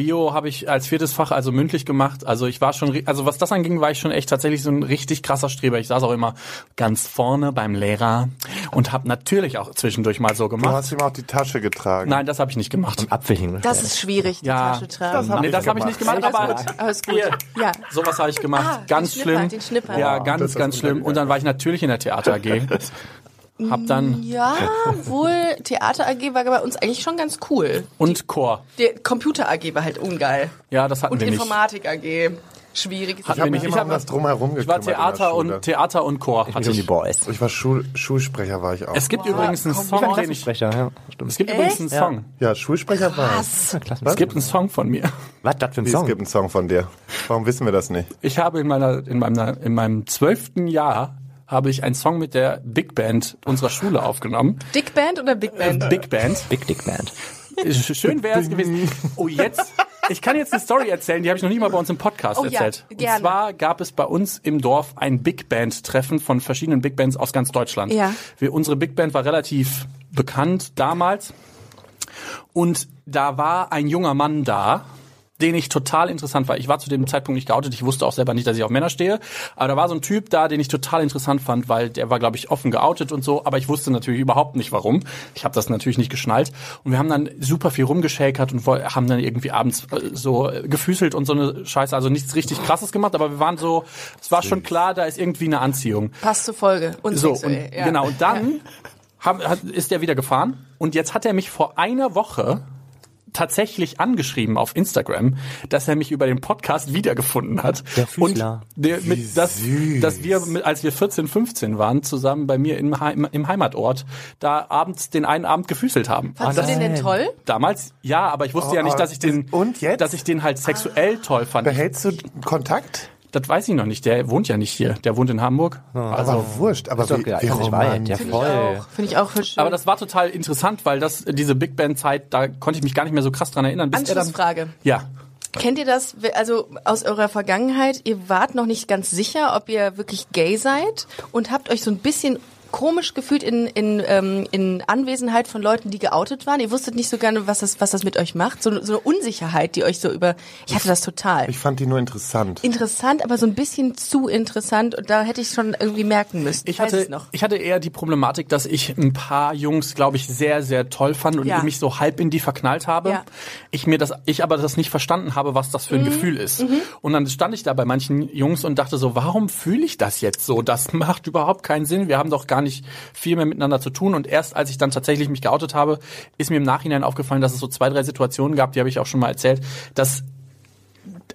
[0.00, 2.26] Bio habe ich als viertes Fach, also mündlich gemacht.
[2.26, 4.82] Also ich war schon, also was das anging, war ich schon echt tatsächlich so ein
[4.82, 5.78] richtig krasser Streber.
[5.78, 6.34] Ich saß auch immer
[6.76, 8.28] ganz vorne beim Lehrer
[8.70, 10.72] und habe natürlich auch zwischendurch mal so Du gemacht.
[10.74, 12.08] hast ihm auch die Tasche getragen.
[12.08, 13.06] Nein, das habe ich nicht gemacht.
[13.10, 13.60] Apfel hing.
[13.60, 14.72] das ist schwierig, die Ja.
[14.72, 15.28] Tasche tragen.
[15.28, 17.14] hab nee, ich das habe ich nicht gemacht, Alles aber gut, alles gut.
[17.14, 17.30] Hier.
[17.60, 17.72] Ja.
[17.90, 18.64] sowas habe ich gemacht.
[18.66, 19.48] Ah, ganz den schlimm.
[19.50, 19.98] den Schnipper.
[19.98, 21.02] Ja, das ganz, ganz schlimm.
[21.02, 22.62] Und dann war ich natürlich in der Theater AG.
[23.68, 24.54] Hab dann Ja,
[25.04, 25.30] wohl
[25.64, 27.84] Theater AG war bei uns eigentlich schon ganz cool.
[27.98, 28.64] und Chor.
[28.78, 30.50] Der Computer AG war halt ungeil.
[30.70, 31.34] Ja, das hatten Und wir nicht.
[31.40, 32.30] Informatik AG.
[32.72, 33.16] Schwierig.
[33.18, 36.20] ich habe mich Ich immer hab- um das Drumherum Ich war Theater und Theater und
[36.20, 36.46] Chor.
[36.48, 36.86] Ich Hatte um die ich.
[36.86, 37.26] Boys.
[37.26, 38.94] Ich war Schul Schulsprecher, war ich auch.
[38.94, 40.14] Es gibt übrigens einen Ich war Song, ich.
[40.14, 40.90] Klassensprecher, ja.
[41.12, 41.30] Stimmt.
[41.32, 41.98] Es gibt übrigens einen Echt?
[41.98, 42.24] Song.
[42.38, 43.38] ja, Schulsprecher war ich.
[43.38, 43.76] Was?
[44.04, 45.02] Es gibt einen Song von mir.
[45.42, 46.06] Was, das für ein Wie, es Song?
[46.06, 46.86] gibt einen Song von dir.
[47.26, 48.06] Warum wissen wir das nicht?
[48.20, 51.16] Ich habe in meiner, in meinem, in meinem zwölften Jahr
[51.50, 54.58] habe ich einen Song mit der Big Band unserer Schule aufgenommen.
[54.74, 55.88] Dick Band oder Big Band?
[55.88, 56.48] Big Band.
[56.48, 57.12] Big Dick Band.
[57.74, 58.88] Schön wäre es gewesen.
[59.16, 59.72] Oh, jetzt.
[60.08, 61.98] Ich kann jetzt eine Story erzählen, die habe ich noch nie mal bei uns im
[61.98, 62.86] Podcast Oh ja, erzählt.
[62.96, 63.16] gerne.
[63.16, 66.96] Und zwar gab es bei uns im Dorf ein Big Band Treffen von verschiedenen Big
[66.96, 67.92] Bands aus ganz Deutschland.
[67.92, 68.14] Ja.
[68.38, 71.34] Wir, unsere Big Band war relativ bekannt damals.
[72.52, 74.84] Und da war ein junger Mann da,
[75.40, 76.58] den ich total interessant war.
[76.58, 77.74] Ich war zu dem Zeitpunkt nicht geoutet.
[77.74, 79.20] Ich wusste auch selber nicht, dass ich auf Männer stehe.
[79.56, 82.18] Aber da war so ein Typ da, den ich total interessant fand, weil der war,
[82.18, 83.44] glaube ich, offen geoutet und so.
[83.44, 85.02] Aber ich wusste natürlich überhaupt nicht, warum.
[85.34, 86.52] Ich habe das natürlich nicht geschnallt.
[86.84, 90.68] Und wir haben dann super viel rumgeschäkert und haben dann irgendwie abends äh, so äh,
[90.68, 91.94] gefüßelt und so eine Scheiße.
[91.94, 93.14] Also nichts richtig Krasses gemacht.
[93.14, 93.84] Aber wir waren so,
[94.20, 96.10] es war schon klar, da ist irgendwie eine Anziehung.
[96.20, 96.96] Passt zur Folge.
[97.02, 97.84] Und So, und, ja.
[97.84, 98.06] genau.
[98.06, 98.60] Und dann
[99.20, 100.66] haben, hat, ist er wieder gefahren.
[100.78, 102.62] Und jetzt hat er mich vor einer Woche
[103.32, 105.36] tatsächlich angeschrieben auf Instagram,
[105.68, 107.84] dass er mich über den Podcast wiedergefunden hat.
[107.96, 108.62] Der Füßler.
[108.76, 110.00] Und der, mit, dass, süß.
[110.00, 114.04] dass wir, mit, als wir 14, 15 waren, zusammen bei mir im, Heim, im Heimatort,
[114.38, 116.34] da abends den einen Abend gefüßelt haben.
[116.36, 117.28] Fandst du den denn toll?
[117.44, 120.00] Damals, ja, aber ich wusste ja nicht, dass ich den, Und jetzt?
[120.00, 121.64] dass ich den halt sexuell toll fand.
[121.64, 122.12] Behältst du
[122.44, 123.10] Kontakt?
[123.32, 124.04] Das weiß ich noch nicht.
[124.06, 124.94] Der wohnt ja nicht hier.
[125.04, 125.80] Der wohnt in Hamburg.
[125.94, 126.88] Also, aber wurscht.
[126.88, 127.42] Aber Ist doch wie, geil, weit.
[127.44, 128.20] Ja, romantisch.
[128.28, 128.80] voll.
[128.94, 129.60] Finde ich auch voll schön.
[129.60, 132.94] Aber das war total interessant, weil das diese Big Band Zeit, da konnte ich mich
[132.94, 133.90] gar nicht mehr so krass dran erinnern.
[133.90, 134.68] Bis er dann, Anschlussfrage.
[134.82, 135.04] ja,
[135.52, 139.96] Kennt ihr das, also aus eurer Vergangenheit, ihr wart noch nicht ganz sicher, ob ihr
[139.96, 142.38] wirklich gay seid und habt euch so ein bisschen
[142.70, 146.60] komisch gefühlt in, in, ähm, in Anwesenheit von Leuten, die geoutet waren.
[146.60, 148.62] Ihr wusstet nicht so gerne, was das, was das mit euch macht.
[148.62, 150.36] So, so eine Unsicherheit, die euch so über...
[150.66, 151.48] Ich hatte das total.
[151.50, 152.62] Ich fand die nur interessant.
[152.64, 156.62] Interessant, aber so ein bisschen zu interessant und da hätte ich schon irgendwie merken müssen.
[156.68, 157.26] ich hatte, es noch.
[157.32, 161.14] ich hatte eher die Problematik, dass ich ein paar Jungs, glaube ich, sehr, sehr toll
[161.14, 161.62] fand und Ja.
[161.62, 163.10] mich so halb in die verknallt habe.
[163.10, 163.18] Ja.
[163.18, 163.22] Mhm.
[163.70, 166.64] Ich mir das, ich aber das nicht verstanden habe, was das für ein Gefühl ist.
[167.00, 170.20] Und dann stand ich da bei manchen Jungs und dachte so, warum fühle ich das
[170.20, 170.62] jetzt so?
[170.62, 172.08] Das macht überhaupt keinen Sinn.
[172.08, 174.14] Wir haben doch gar nicht viel mehr miteinander zu tun.
[174.14, 175.98] Und erst als ich dann tatsächlich mich geoutet habe,
[176.38, 178.98] ist mir im Nachhinein aufgefallen, dass es so zwei, drei Situationen gab, die habe ich
[178.98, 179.60] auch schon mal erzählt,
[179.94, 180.24] dass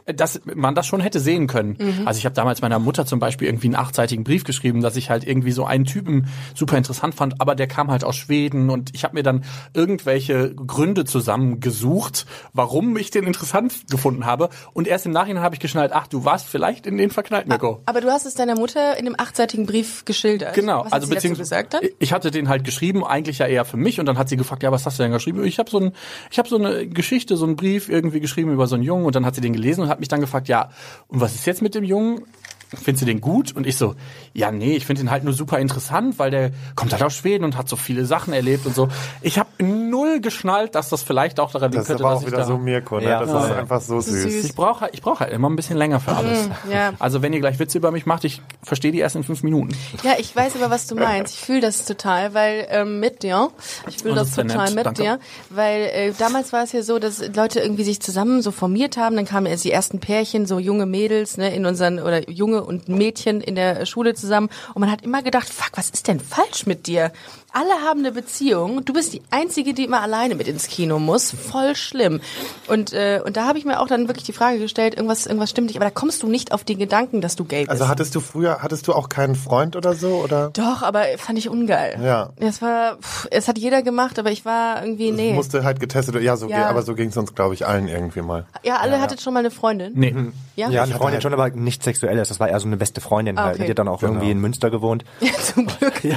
[0.05, 1.77] dass man das schon hätte sehen können.
[1.79, 2.07] Mhm.
[2.07, 5.09] Also ich habe damals meiner Mutter zum Beispiel irgendwie einen achtseitigen Brief geschrieben, dass ich
[5.09, 8.91] halt irgendwie so einen Typen super interessant fand, aber der kam halt aus Schweden und
[8.93, 14.49] ich habe mir dann irgendwelche Gründe zusammengesucht, warum ich den interessant gefunden habe.
[14.73, 17.81] Und erst im Nachhinein habe ich geschnallt, ach, du warst vielleicht in den verknallt, Nico.
[17.85, 20.53] Aber du hast es deiner Mutter in dem achtseitigen Brief geschildert.
[20.53, 21.81] Genau, Was also beziehungsweise gesagt dann?
[21.99, 24.63] ich hatte den halt geschrieben, eigentlich ja eher für mich und dann hat sie gefragt,
[24.63, 25.43] ja, was hast du denn geschrieben?
[25.43, 25.91] Ich habe so ein
[26.29, 29.15] ich habe so eine Geschichte, so einen Brief irgendwie geschrieben über so einen Jungen und
[29.15, 30.69] dann hat sie den gelesen und hat mich dann gefragt, ja,
[31.07, 32.25] und was ist jetzt mit dem Jungen?
[32.73, 33.55] Findest du den gut?
[33.55, 33.95] Und ich so,
[34.33, 37.43] ja, nee, ich finde den halt nur super interessant, weil der kommt halt aus Schweden
[37.43, 38.89] und hat so viele Sachen erlebt und so.
[39.21, 42.19] Ich habe null geschnallt, dass das vielleicht auch daran liegen Das ist könnte, aber dass
[42.19, 43.05] auch ich wieder da so Mirko, ne?
[43.09, 43.19] Ja.
[43.21, 43.45] Das Ja.
[43.45, 44.23] ist einfach so süß.
[44.23, 44.45] süß.
[44.45, 46.49] ich brauche halt, ich brauche halt immer ein bisschen länger für alles.
[46.71, 46.93] ja.
[46.99, 49.69] Also wenn ihr gleich Witze über mich macht, ich verstehe die erst in fünf Minuten.
[50.03, 51.35] Ja, ich weiß aber, was du meinst.
[51.35, 53.51] Ich fühle das total, weil ähm, mit dir,
[53.87, 54.75] ich fühle das das ist total nett.
[54.75, 55.01] mit Danke.
[55.01, 58.97] dir, weil äh, damals war es ja so, dass Leute irgendwie sich zusammen so formiert
[58.97, 62.54] haben, dann kamen erst die ersten Pärchen, so junge Mädels, ne, in unseren oder junge
[62.63, 66.19] und Mädchen in der Schule zusammen und man hat immer gedacht, fuck, was ist denn
[66.19, 67.11] falsch mit dir?
[67.57, 71.31] Alle haben eine Beziehung, du bist die einzige, die immer alleine mit ins Kino muss,
[71.31, 72.19] voll schlimm.
[72.67, 75.51] Und äh, und da habe ich mir auch dann wirklich die Frage gestellt, irgendwas irgendwas
[75.51, 77.69] stimmt nicht, aber da kommst du nicht auf den Gedanken, dass du gay bist.
[77.71, 80.15] Also hattest du früher, hattest du auch keinen Freund oder so?
[80.23, 80.49] Oder?
[80.51, 81.97] Doch, aber fand ich ungeil.
[82.03, 82.31] Ja.
[82.35, 85.31] Es war, pff, es hat jeder gemacht, aber ich war irgendwie, nee.
[85.33, 86.25] Musste halt getestet werden.
[86.25, 86.67] Ja, so Ja.
[86.67, 88.45] Aber so ging es uns, glaube ich, allen irgendwie mal.
[88.63, 89.93] ja, alle hattet schon mal eine Freundin.
[89.95, 90.13] Nee.
[90.57, 90.69] Ja?
[90.69, 92.27] Ja, eine Freundin halt- schon, aber nichts Sexuelles.
[92.27, 93.55] Das war eher so eine beste Freundin Ah, halt.
[93.55, 93.63] okay.
[93.65, 95.05] Die hat dann auch irgendwie in Münster gewohnt.
[95.21, 96.01] Ja, zum Glück.
[96.01, 96.13] Die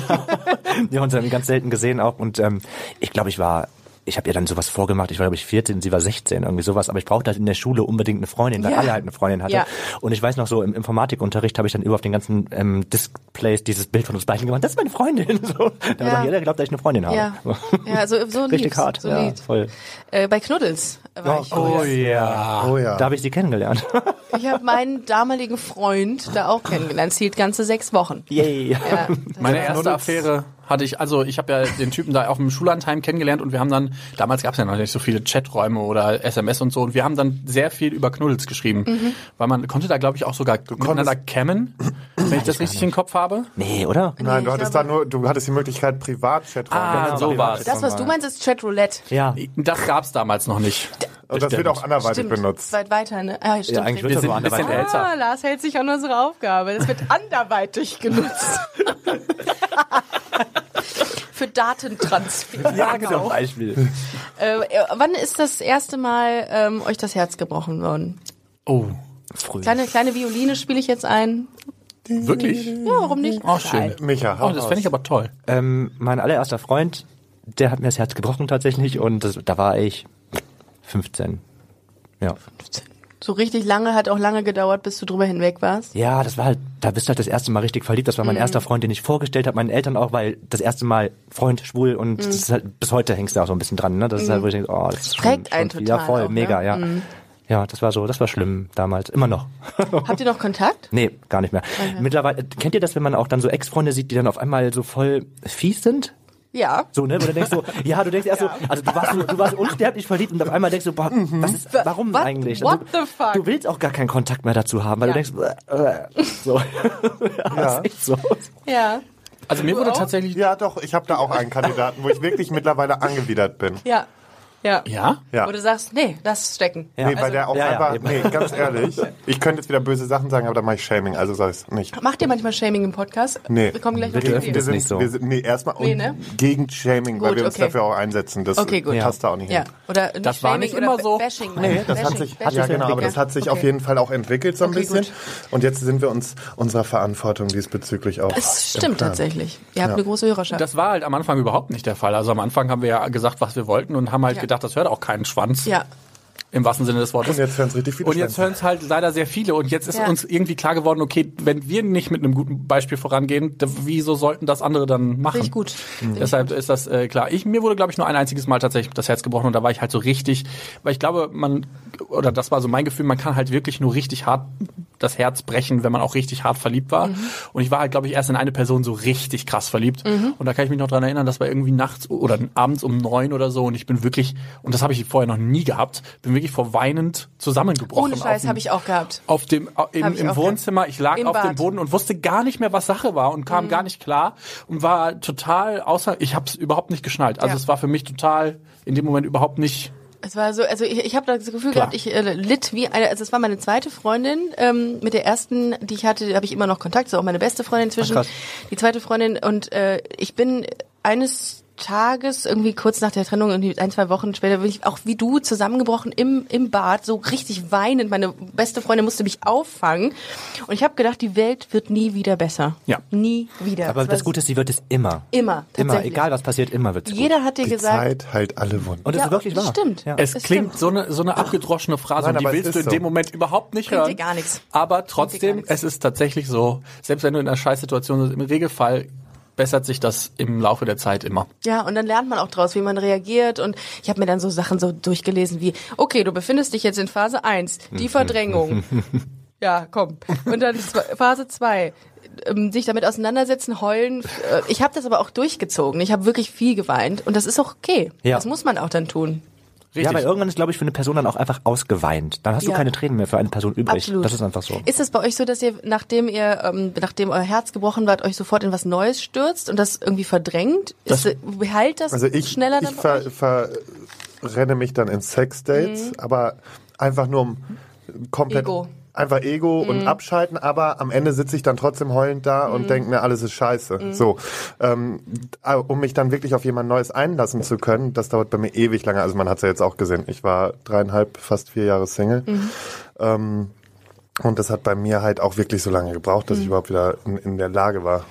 [0.97, 2.19] haben uns dann ganz selten gesehen auch.
[2.19, 2.61] Und ähm,
[3.01, 3.69] ich glaube, ich war,
[4.05, 5.11] ich habe ihr dann sowas vorgemacht.
[5.11, 6.89] Ich war, glaube ich, 14, sie war 16, irgendwie sowas.
[6.89, 8.79] Aber ich brauchte halt in der Schule unbedingt eine Freundin, weil Ja.
[8.79, 9.53] alle halt eine Freundin hatte.
[9.53, 9.67] Ja.
[10.01, 12.89] Und ich weiß noch so, im Informatikunterricht habe ich dann über auf den ganzen ähm,
[12.89, 14.65] Displays dieses Bild von uns beiden gemacht.
[14.65, 15.41] Das ist meine Freundin.
[15.47, 15.71] So.
[15.99, 16.11] Da Ja.
[16.19, 17.17] hat jeder geglaubt, dass ich eine Freundin habe.
[17.17, 17.35] Ja,
[17.85, 19.01] ja so, so Richtig lieb's, hart.
[19.03, 19.43] So ja, lieb's.
[19.43, 19.67] voll.
[20.11, 21.85] Äh, bei Knuddels war ich früher.
[21.85, 22.65] ja.
[22.67, 22.97] Oh ja.
[22.97, 23.85] Da habe ich sie kennengelernt.
[24.37, 27.13] Ich habe meinen damaligen Freund da auch kennengelernt.
[27.13, 28.25] Es hielt ganze sechs Wochen.
[28.29, 28.73] Yay.
[28.73, 29.09] Ja,
[29.41, 33.03] Meine erste Affäre hatte ich, also ich habe ja den Typen da auf dem Schullandheim
[33.03, 36.25] kennengelernt und wir haben dann, damals gab es ja noch nicht so viele Chaträume oder
[36.25, 39.13] SMS und so und wir haben dann sehr viel über Knuddels geschrieben, Mhm.
[39.39, 41.75] weil man konnte da glaube ich auch sogar miteinander cammen,
[42.17, 43.45] wenn ich das richtig im Kopf habe.
[43.57, 44.15] Nee, oder?
[44.21, 47.65] Nein, du ich hattest da nur, du hattest die Möglichkeit, Privatchat Ah, so war's.
[47.65, 49.01] das, was du meinst, ist Chat Roulette.
[49.11, 49.35] Ja.
[49.57, 50.89] Das gab's damals noch nicht.
[51.29, 52.73] Und das wird auch anderweitig Stimmt, benutzt.
[52.73, 53.39] weit weiter, ne?
[53.43, 53.77] Ah, stimmt.
[53.79, 54.87] Ja, eigentlich Wir wird das sind so ein bisschen anderweitig.
[54.95, 55.07] älter.
[55.07, 56.75] Ah, Lars hält sich an unsere Aufgabe.
[56.75, 58.59] Das wird anderweitig genutzt.
[61.33, 62.75] Für Datentransfer.
[62.75, 63.21] Ja, genau.
[63.21, 63.89] Zum Beispiel.
[64.39, 64.59] Äh,
[64.97, 68.21] wann ist das erste Mal ähm, euch das Herz gebrochen worden?
[68.67, 68.87] Oh,
[69.35, 69.61] Früh.
[69.61, 71.47] Kleine, kleine Violine spiele ich jetzt ein.
[72.09, 72.67] wirklich?
[72.67, 73.43] Ja, warum nicht?
[73.45, 73.95] Oh, schön.
[74.01, 75.31] Micha, Oh, das fände ich aber toll.
[75.47, 77.05] Ähm, mein allererster Freund,
[77.45, 80.07] der hat mir das Herz gebrochen tatsächlich und das, da war ich
[80.89, 81.39] 15.
[82.21, 82.35] Ja.
[83.21, 85.95] So richtig lange, hat auch lange gedauert, bis du drüber hinweg warst.
[85.97, 88.07] Ja, das war halt, da bist du halt das erste Mal richtig verliebt.
[88.07, 88.41] Das war mein Mhm.
[88.41, 91.95] erster Freund, den ich vorgestellt habe, meinen Eltern auch, weil das erste Mal Freund, schwul
[91.97, 92.17] und Mhm.
[92.19, 94.07] das ist halt, bis heute hängst du auch so ein bisschen dran, ne?
[94.09, 96.35] Das ist halt, wo ich denke, oh, das ist schon, total Ja, voll, auch, ne?
[96.35, 96.79] mega, ja.
[97.49, 99.09] Ja, das war so, das war schlimm damals.
[99.09, 99.47] Immer noch.
[100.07, 100.89] Habt ihr noch Kontakt?
[100.93, 101.63] nee, gar nicht mehr.
[101.99, 104.73] Mittlerweile, kennt ihr das, wenn man auch dann so Ex-Freunde sieht, die dann auf einmal
[104.73, 106.15] so voll fies sind?
[106.53, 106.85] Ja.
[106.93, 107.21] So, ne?
[107.21, 109.55] Wo du denkst so, ja, du denkst erst so, also du warst, so, du warst
[109.55, 112.63] unsterblich verliebt und auf einmal denkst du, boah, was ist, warum What- eigentlich?
[112.63, 113.33] what also, the fuck?
[113.35, 115.15] Du willst auch gar keinen Kontakt mehr dazu haben, weil Ja.
[115.15, 116.61] du denkst, äh, äh, so.
[117.57, 118.17] ja, ist echt so.
[118.67, 119.01] Ja.
[119.47, 122.51] Also mir wurde tatsächlich, Ja, doch, ich habe da auch einen Kandidaten, wo ich wirklich
[122.51, 123.77] mittlerweile angewidert bin.
[123.85, 124.07] Ja.
[124.65, 124.83] Ja.
[124.87, 125.19] ja?
[125.33, 125.47] Ja.
[125.47, 126.91] Wo du sagst, nee, das stecken.
[126.97, 127.09] Ja.
[127.09, 128.09] Nee, weil der auch Ja, ja, einfach, eben.
[128.09, 131.17] nee, ganz ehrlich, ich könnte jetzt wieder böse Sachen sagen, aber da mache ich Shaming,
[131.17, 132.03] also sag ich's nicht.
[132.03, 133.41] Macht ihr manchmal Shaming im Podcast?
[133.49, 133.73] Nee.
[133.73, 134.59] Wir kommen gleich noch öffnet dir.
[134.59, 134.99] es nicht so.
[134.99, 136.17] Wir sind, nee, erstmal Nee, ne?
[136.37, 137.65] gegen Shaming, weil Gut, wir uns okay.
[137.67, 138.45] dafür auch einsetzen.
[138.45, 138.99] Das Okay, gut.
[138.99, 139.61] passt da auch nicht Ja.
[139.61, 139.69] hin.
[139.89, 141.19] Oder nicht Das war Shaming nicht oder immer so.
[141.19, 141.51] Bashing.
[141.57, 142.59] Nee, das hat Bashing, sich, Bashing.
[142.59, 143.51] ja genau, aber das hat sich Okay.
[143.51, 144.97] auf jeden Fall auch entwickelt so ein Okay, bisschen.
[145.05, 145.13] gut.
[145.53, 148.33] Und jetzt sind wir uns unserer Verantwortung diesbezüglich auch.
[148.37, 149.61] Es im stimmt tatsächlich.
[149.75, 149.95] Ihr habt Ja.
[149.95, 150.61] eine große Hörerschaft.
[150.61, 152.15] Das war halt am Anfang überhaupt nicht der Fall.
[152.17, 154.43] Also am Anfang haben wir ja gesagt, was wir wollten und haben halt Ja.
[154.49, 155.65] Gedacht, das hört auch keinen Schwanz.
[155.67, 155.85] ja.
[156.51, 157.37] Im wahrsten Sinne des Wortes.
[157.37, 159.55] Und jetzt hören es richtig viele Und jetzt hören es halt leider sehr viele.
[159.55, 160.09] Und jetzt ist Ja.
[160.09, 164.15] uns irgendwie klar geworden, okay, wenn wir nicht mit einem guten Beispiel vorangehen, da- wieso
[164.15, 165.37] sollten das andere dann machen?
[165.37, 165.75] Richtig gut.
[166.19, 167.31] Deshalb ist das äh, klar.
[167.31, 169.63] Ich, mir wurde, glaube ich, nur ein einziges Mal tatsächlich das Herz gebrochen und da
[169.63, 170.45] war ich halt so richtig,
[170.83, 171.67] weil ich glaube, man,
[172.09, 174.47] oder das war so mein Gefühl, man kann halt wirklich nur richtig hart
[174.99, 177.11] das Herz brechen, wenn man auch richtig hart verliebt war.
[177.53, 180.03] Und ich war halt, glaube ich, erst in eine Person so richtig krass verliebt.
[180.39, 182.99] Und da kann ich mich noch dran erinnern, das war irgendwie nachts oder abends um
[182.99, 186.03] neun oder so und ich bin wirklich, und das habe ich vorher noch nie gehabt,
[186.35, 188.13] wirklich vor weinend zusammengebrochen.
[188.13, 189.23] Ohne Scheiß dem- habe ich auch gehabt.
[189.27, 190.89] auf dem im, Hab ich im Wohnzimmer.
[190.89, 191.53] Ich lag Im auf dem Bad.
[191.53, 191.57] Mhm.
[191.57, 194.35] Boden und wusste gar nicht mehr, was Sache war und kam gar nicht klar
[194.67, 196.21] und war total außer.
[196.21, 197.39] Ich habe es überhaupt nicht geschnallt.
[197.41, 197.57] Also Ja.
[197.57, 201.05] es war für mich total in dem Moment überhaupt nicht Es war so, also ich,
[201.05, 201.91] ich habe das Gefühl Klar.
[201.91, 205.25] gehabt, ich äh, litt wie eine, also es war meine zweite Freundin, ähm, mit der
[205.25, 208.17] ersten, die ich hatte, habe ich immer noch Kontakt, ist auch meine beste Freundin inzwischen.
[208.19, 208.27] Ach,
[208.71, 210.67] die zweite Freundin und äh, ich bin
[211.05, 214.99] eines Tages, irgendwie kurz nach der Trennung, irgendwie ein, zwei Wochen später, bin ich auch
[215.05, 218.11] wie du zusammengebrochen im, im Bad, so richtig weinend.
[218.11, 220.13] Meine beste Freundin musste mich auffangen.
[220.67, 222.77] Und ich habe gedacht, die Welt wird nie wieder besser.
[222.87, 222.99] Ja.
[223.11, 223.89] Nie wieder.
[223.89, 225.23] Aber war das Gute ist, sie wird es immer.
[225.31, 227.21] Immer, Immer, egal was passiert, immer wird es gut.
[227.21, 229.03] Jeder hat dir Die gesagt, Zeit heilt alle Wunden.
[229.05, 229.73] Und das Ja, ist wirklich das wahr.
[229.77, 230.05] stimmt.
[230.05, 230.15] Ja.
[230.19, 230.79] Es Es klingt stimmt.
[230.79, 233.05] so eine, so eine abgedroschene Phrase Nein, und die willst du in dem so.
[233.05, 234.11] Moment überhaupt nicht Bringt hören.
[234.11, 234.61] dir gar nichts.
[234.73, 235.71] Aber trotzdem, gar nichts.
[235.71, 239.07] es ist tatsächlich so, selbst wenn du in einer Scheißsituation bist, im Regelfall
[239.59, 241.47] bessert sich das im Laufe der Zeit immer.
[241.67, 243.59] Ja, und dann lernt man auch draus, wie man reagiert.
[243.61, 246.99] Und ich habe mir dann so Sachen so durchgelesen wie, okay, du befindest dich jetzt
[246.99, 248.83] in Phase 1, die Verdrängung.
[249.61, 250.17] ja, komm.
[250.47, 251.93] Und dann Phase 2,
[252.47, 254.23] ähm, sich damit auseinandersetzen, heulen.
[254.51, 256.01] Äh, Ich habe das aber auch durchgezogen.
[256.01, 257.27] Ich habe wirklich viel geweint.
[257.27, 258.11] Und das ist auch okay.
[258.23, 258.37] Ja.
[258.37, 259.43] Das muss man auch dann tun.
[259.95, 260.05] Richtig.
[260.05, 262.45] Ja, weil irgendwann ist, glaube ich, für eine Person dann auch einfach ausgeweint.
[262.45, 262.77] Dann hast du Ja.
[262.77, 264.03] keine Tränen mehr für eine Person übrig.
[264.05, 264.25] Absolut.
[264.25, 264.81] Das ist einfach so.
[264.85, 268.23] Ist es bei euch so, dass ihr, nachdem ihr, ähm, nachdem euer Herz gebrochen war,
[268.25, 270.95] euch sofort in was Neues stürzt und das irgendwie verdrängt?
[271.07, 273.33] Ist, Das- heilt das Also ich, schneller ich dann bei euch?
[273.33, 273.71] ver,
[274.41, 276.57] verrenne mich dann in Sexdates, aber
[276.99, 277.57] einfach nur um
[278.31, 278.89] komplett Ego.
[279.19, 279.23] Mhm.
[279.23, 282.75] einfach Ego und abschalten, aber am Ende sitze ich dann trotzdem heulend da Mhm.
[282.75, 284.13] und denke mir, alles ist scheiße.
[284.13, 284.39] So,
[284.81, 285.21] ähm,
[285.65, 288.75] äh, um mich dann wirklich auf jemand Neues einlassen zu können, das dauert bei mir
[288.75, 289.21] ewig lange.
[289.23, 290.25] Also man hat es ja jetzt auch gesehen.
[290.27, 292.43] Ich war dreieinhalb, fast vier Jahre Single.
[292.47, 292.71] Mhm.
[293.19, 293.71] Ähm,
[294.43, 297.17] und das hat bei mir halt auch wirklich so lange gebraucht, dass ich überhaupt wieder
[297.27, 298.25] in, in der Lage war.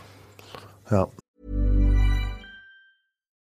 [0.89, 1.07] Ja.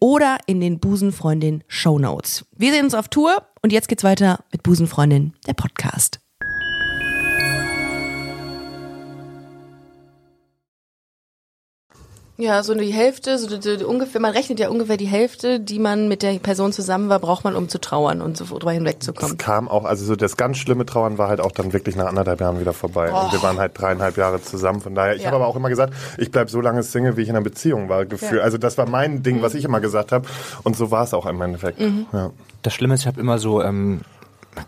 [0.00, 2.44] oder in den Busenfreundin Show Notes.
[2.56, 6.20] Wir sehen uns auf Tour und jetzt geht's weiter mit Busenfreundin, der Podcast.
[12.40, 15.78] Ja, so die Hälfte, so die, die, ungefähr, man rechnet ja ungefähr die Hälfte, die
[15.78, 18.74] man mit der Person zusammen war, braucht man, um zu trauern und so drüber Das
[18.74, 19.36] hinwegzukommen.
[19.36, 22.40] kam auch, also so das ganz schlimme Trauern war halt auch dann wirklich nach anderthalb
[22.40, 23.12] Jahren wieder vorbei.
[23.12, 24.80] Und wir waren halt dreieinhalb Jahre zusammen.
[24.80, 25.26] Von daher, ich Ja.
[25.26, 27.88] habe aber auch immer gesagt, ich bleib so lange Single, wie ich in einer Beziehung
[27.88, 28.06] war.
[28.06, 28.38] Gefühl.
[28.38, 28.44] Ja.
[28.44, 30.26] Also das war mein Ding, was ich immer gesagt habe.
[30.62, 31.78] Und so war es auch im Endeffekt.
[32.12, 32.30] Ja.
[32.62, 34.00] Das Schlimme ist, ich habe immer so ähm,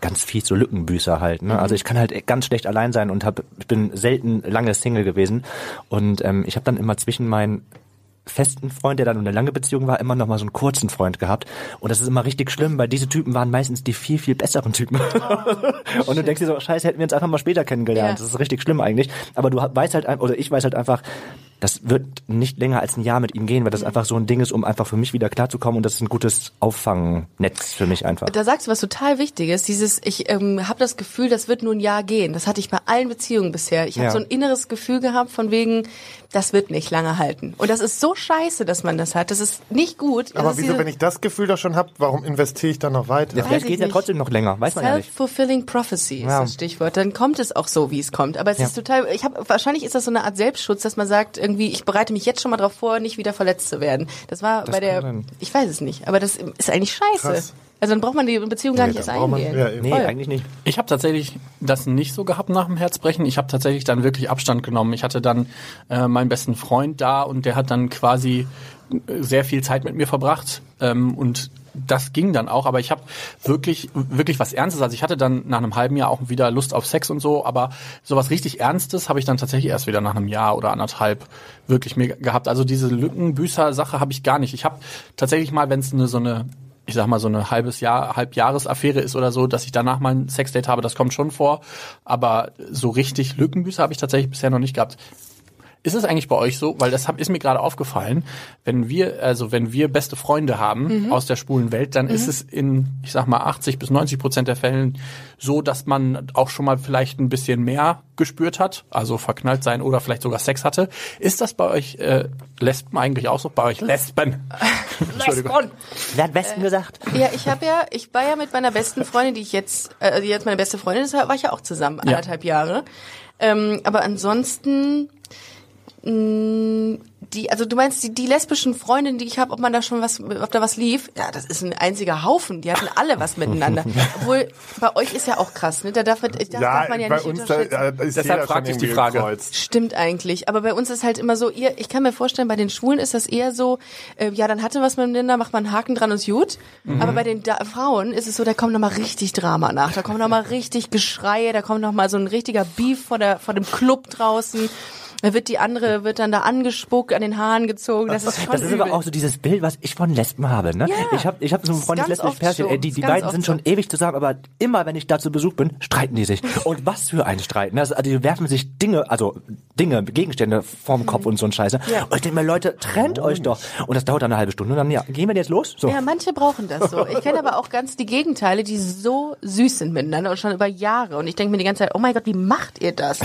[0.01, 1.41] ganz viel so Lückenbüßer halt.
[1.41, 1.59] Ne?
[1.59, 5.03] Also ich kann halt ganz schlecht allein sein und hab, ich bin selten lange Single
[5.03, 5.43] gewesen.
[5.89, 7.63] Und ähm, ich habe dann immer zwischen meinen
[8.25, 11.19] festen Freund, der dann eine lange Beziehung war, immer noch mal so einen kurzen Freund
[11.19, 11.45] gehabt.
[11.79, 14.71] Und das ist immer richtig schlimm, weil diese Typen waren meistens die viel, viel besseren
[14.71, 14.99] Typen.
[16.05, 18.19] und du denkst dir so, scheiße, hätten wir uns einfach mal später kennengelernt.
[18.19, 18.23] Ja.
[18.23, 19.09] Das ist richtig schlimm eigentlich.
[19.35, 21.01] Aber du weißt halt, oder ich weiß halt einfach,
[21.63, 24.25] das wird nicht länger als ein Jahr mit ihm gehen, weil das einfach so ein
[24.27, 25.77] Ding ist, um einfach für mich wieder klarzukommen.
[25.77, 28.29] Und das ist ein gutes Auffangnetz für mich einfach.
[28.29, 29.63] Da sagst du was total Wichtiges.
[29.63, 32.33] Dieses, ich ähm, habe das Gefühl, das wird nur ein Jahr gehen.
[32.33, 33.87] Das hatte ich bei allen Beziehungen bisher.
[33.87, 34.11] Ich habe Ja.
[34.11, 35.83] so ein inneres Gefühl gehabt von wegen,
[36.33, 37.53] das wird nicht lange halten.
[37.57, 39.31] Und das ist so scheiße, dass man das hat.
[39.31, 40.31] Das ist nicht gut.
[40.31, 42.91] Das Aber wieso, diese wenn ich das Gefühl doch schon habe, warum investiere ich dann
[42.93, 43.37] noch weiter?
[43.37, 43.93] Ja, vielleicht ich geht ja nicht.
[43.93, 45.05] trotzdem noch länger, weiß man ja nicht.
[45.05, 46.41] Self-fulfilling prophecy ist Ja.
[46.41, 46.97] das Stichwort.
[46.97, 48.37] Dann kommt es auch so, wie es kommt.
[48.37, 48.65] Aber es Ja.
[48.65, 51.67] ist total, ich habe wahrscheinlich ist das so eine Art Selbstschutz, dass man sagt, irgendwie,
[51.69, 54.09] ich bereite mich jetzt schon mal darauf vor, nicht wieder verletzt zu werden.
[54.27, 55.25] Das war bei der, sein.
[55.39, 57.27] ich weiß es nicht, aber das ist eigentlich scheiße.
[57.33, 57.53] Krass.
[57.83, 59.57] Also dann braucht man die Beziehung gar Nee, nicht erst braucht man- eingehen.
[59.59, 59.69] ja.
[59.81, 60.05] Nee, Voll.
[60.05, 60.45] eigentlich nicht.
[60.63, 63.25] Ich habe tatsächlich das nicht so gehabt nach dem Herzbrechen.
[63.25, 64.93] Ich habe tatsächlich dann wirklich Abstand genommen.
[64.93, 65.47] Ich hatte dann
[65.89, 68.47] äh, meinen besten Freund da und der hat dann quasi
[69.07, 72.91] äh, sehr viel Zeit mit mir verbracht ähm, und das ging dann auch, aber ich
[72.91, 73.01] habe
[73.43, 74.81] wirklich wirklich was Ernstes.
[74.81, 77.43] Also ich hatte dann nach einem halben Jahr auch wieder Lust auf Sex und so,
[77.45, 77.71] aber
[78.03, 81.25] sowas richtig Ernstes habe ich dann tatsächlich erst wieder nach einem Jahr oder anderthalb
[81.67, 82.47] wirklich mir gehabt.
[82.47, 84.53] Also diese Lückenbüßer-Sache habe ich gar nicht.
[84.53, 84.75] Ich habe
[85.17, 86.45] tatsächlich mal, wenn es eine so eine
[86.85, 90.15] ich sag mal, so eine halbes Jahr, Halbjahresaffäre ist oder so, dass ich danach mal
[90.15, 91.61] ein Sexdate habe, das kommt schon vor.
[92.03, 94.97] Aber so richtig Lückenbüße habe ich tatsächlich bisher noch nicht gehabt.
[95.85, 98.23] Ist es eigentlich bei euch so, weil das hab, ist mir gerade aufgefallen,
[98.63, 102.41] wenn wir, also wenn wir beste Freunde haben aus der schwulen Welt, dann ist es
[102.41, 104.97] in, ich sag mal, 80 bis 90 Prozent der Fällen
[105.37, 109.81] so, dass man auch schon mal vielleicht ein bisschen mehr gespürt hat, also verknallt sein
[109.81, 110.87] oder vielleicht sogar Sex hatte.
[111.19, 112.29] Ist das bei euch äh,
[112.61, 113.49] Lesben eigentlich auch so?
[113.49, 114.41] Bei euch Lesben?
[115.15, 115.51] Entschuldigung.
[116.15, 116.99] Wer hat Westen gesagt?
[117.13, 120.21] Ja, ich habe ja, ich war ja mit meiner besten Freundin, die ich jetzt, äh,
[120.21, 122.03] die jetzt meine beste Freundin ist, war ich ja auch zusammen, Ja.
[122.03, 122.85] anderthalb Jahre.
[123.39, 125.09] Ähm, aber ansonsten,
[126.05, 130.01] die, also du meinst die, die lesbischen Freundinnen, die ich habe, ob man da schon
[130.01, 131.09] was, ob da was lief?
[131.17, 132.61] Ja, das ist ein einziger Haufen.
[132.61, 133.85] Die hatten alle was miteinander.
[134.19, 134.49] Obwohl
[134.81, 135.91] bei euch ist ja auch krass, ne?
[135.93, 137.97] Da darf, man- da darf man ja bei nicht uns da, unterschätzen.
[137.97, 139.17] da ist Deshalb jeder fragte schon ich die irgendwie Frage.
[139.19, 139.55] gekreuzt.
[139.55, 142.57] Stimmt eigentlich, aber bei uns ist halt immer so, ihr, ich kann mir vorstellen, bei
[142.57, 143.79] den Schwulen ist das eher so,
[144.17, 146.57] äh, ja, dann hatte was miteinander, macht man einen Haken dran und ist gut.
[146.99, 150.01] Aber bei den da Frauen ist es so, da kommt nochmal richtig Drama nach, da
[150.01, 153.65] kommt nochmal richtig Geschreie, da kommt nochmal so ein richtiger Beef vor, der, vor dem
[153.65, 154.69] Club draußen.
[155.23, 158.51] Da wird die andere, wird dann da angespuckt, an den Haaren gezogen, das ist schon
[158.51, 158.81] Das ist übel.
[158.81, 160.77] aber auch so dieses Bild, was ich von Lesben habe.
[160.77, 160.85] Ne?
[160.89, 160.95] Ja.
[161.15, 162.95] Ich habe ich hab so ein Das Freund, ganz lesbisches oft Pärchen, ey, die, Das
[162.95, 163.71] die beiden sind schon so.
[163.71, 166.41] ewig zusammen, aber immer, wenn ich da zu Besuch bin, streiten die sich.
[166.65, 167.73] Und was für ein Streit.
[167.73, 167.79] Ne?
[167.81, 169.37] Also, die werfen sich Dinge, also
[169.79, 171.79] Dinge, Gegenstände vorm Kopf und so ein Scheiße.
[171.91, 172.03] Ja.
[172.03, 173.59] Und ich denke mir, Leute, trennt euch doch.
[173.87, 174.73] Und das dauert dann eine halbe Stunde.
[174.73, 175.73] Und dann, ja, gehen wir jetzt los?
[175.77, 175.87] So.
[175.87, 177.07] Ja, manche brauchen das so.
[177.07, 180.65] Ich kenne aber auch ganz die Gegenteile, die so süß sind miteinander und schon über
[180.67, 181.17] Jahre.
[181.17, 183.19] Und ich denke mir die ganze Zeit, oh mein Gott, wie macht ihr das?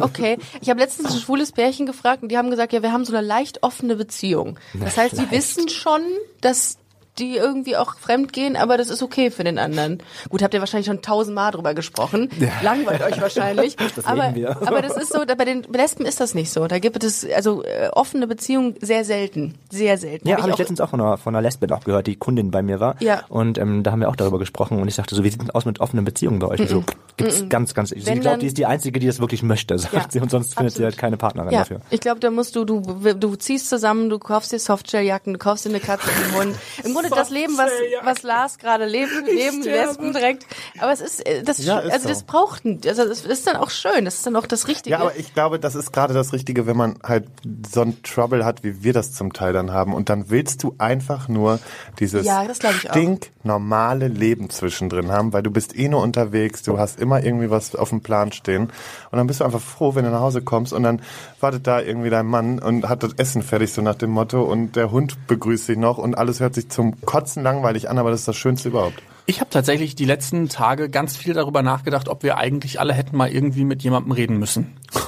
[0.00, 0.38] Okay.
[0.62, 3.12] Ich habe letztens ein schwules Pärchen gefragt und die haben gesagt, ja, wir haben so
[3.12, 4.56] eine leicht offene Beziehung.
[4.74, 6.02] Das heißt, sie wissen schon,
[6.40, 6.78] dass
[7.18, 10.02] die irgendwie auch fremd gehen, aber das ist okay für den anderen.
[10.30, 12.28] Gut, habt ihr wahrscheinlich schon tausendmal drüber gesprochen.
[12.62, 13.76] Langweilt euch wahrscheinlich.
[14.04, 14.50] aber, leben wir.
[14.66, 16.66] aber das ist so, bei den Lesben ist das nicht so.
[16.66, 19.54] Da gibt es also äh, offene Beziehungen sehr selten.
[19.70, 20.26] Sehr selten.
[20.28, 22.16] Ja, Hab habe ich auch- letztens auch von einer, von einer Lesbin auch gehört, die
[22.16, 22.96] Kundin bei mir war.
[23.00, 23.22] Ja.
[23.28, 25.50] Und ähm, da haben wir auch darüber gesprochen und ich sagte so, wie sieht denn
[25.50, 26.60] aus mit offenen Beziehungen bei euch?
[26.60, 26.84] Und so,
[27.16, 30.04] gibt's ganz, ganz, ich glaube, die ist die Einzige, die das wirklich möchte, sagt Ja,
[30.08, 30.92] sie, und sonst findet sie absolut.
[30.94, 31.80] halt keine Partnerin Ja, dafür.
[31.90, 35.64] ich glaube, da musst du, du, du ziehst zusammen, du kaufst dir Softshelljacken, du kaufst
[35.64, 36.56] dir eine Katze und einen Hund.
[36.84, 37.70] Im Grunde das Leben, was,
[38.02, 40.46] was Lars gerade lebt, leben Lesben direkt.
[40.78, 42.08] Aber es ist, äh, das, Ja, ist also so.
[42.08, 44.90] das braucht, also das ist dann auch schön, das ist dann auch das Richtige.
[44.96, 47.26] Ja, aber ich glaube, das ist gerade das Richtige, wenn man halt
[47.72, 49.94] so ein Trouble hat, wie wir das zum Teil dann haben.
[49.94, 51.58] Und dann willst du einfach nur
[51.98, 57.22] dieses Ja, stinknormale Leben zwischendrin haben, weil du bist eh nur unterwegs, du hast immer
[57.22, 58.64] irgendwie was auf dem Plan stehen.
[59.10, 61.02] Und dann bist du einfach froh, wenn du nach Hause kommst und dann
[61.40, 64.42] wartet da irgendwie dein Mann und hat das Essen fertig, so nach dem Motto.
[64.42, 68.10] Und der Hund begrüßt dich noch und alles hört sich zum Kotzen langweilig an, aber
[68.10, 69.02] das ist das Schönste überhaupt.
[69.26, 73.16] Ich habe tatsächlich die letzten Tage ganz viel darüber nachgedacht, ob wir eigentlich alle hätten
[73.16, 74.76] mal irgendwie mit jemandem reden müssen.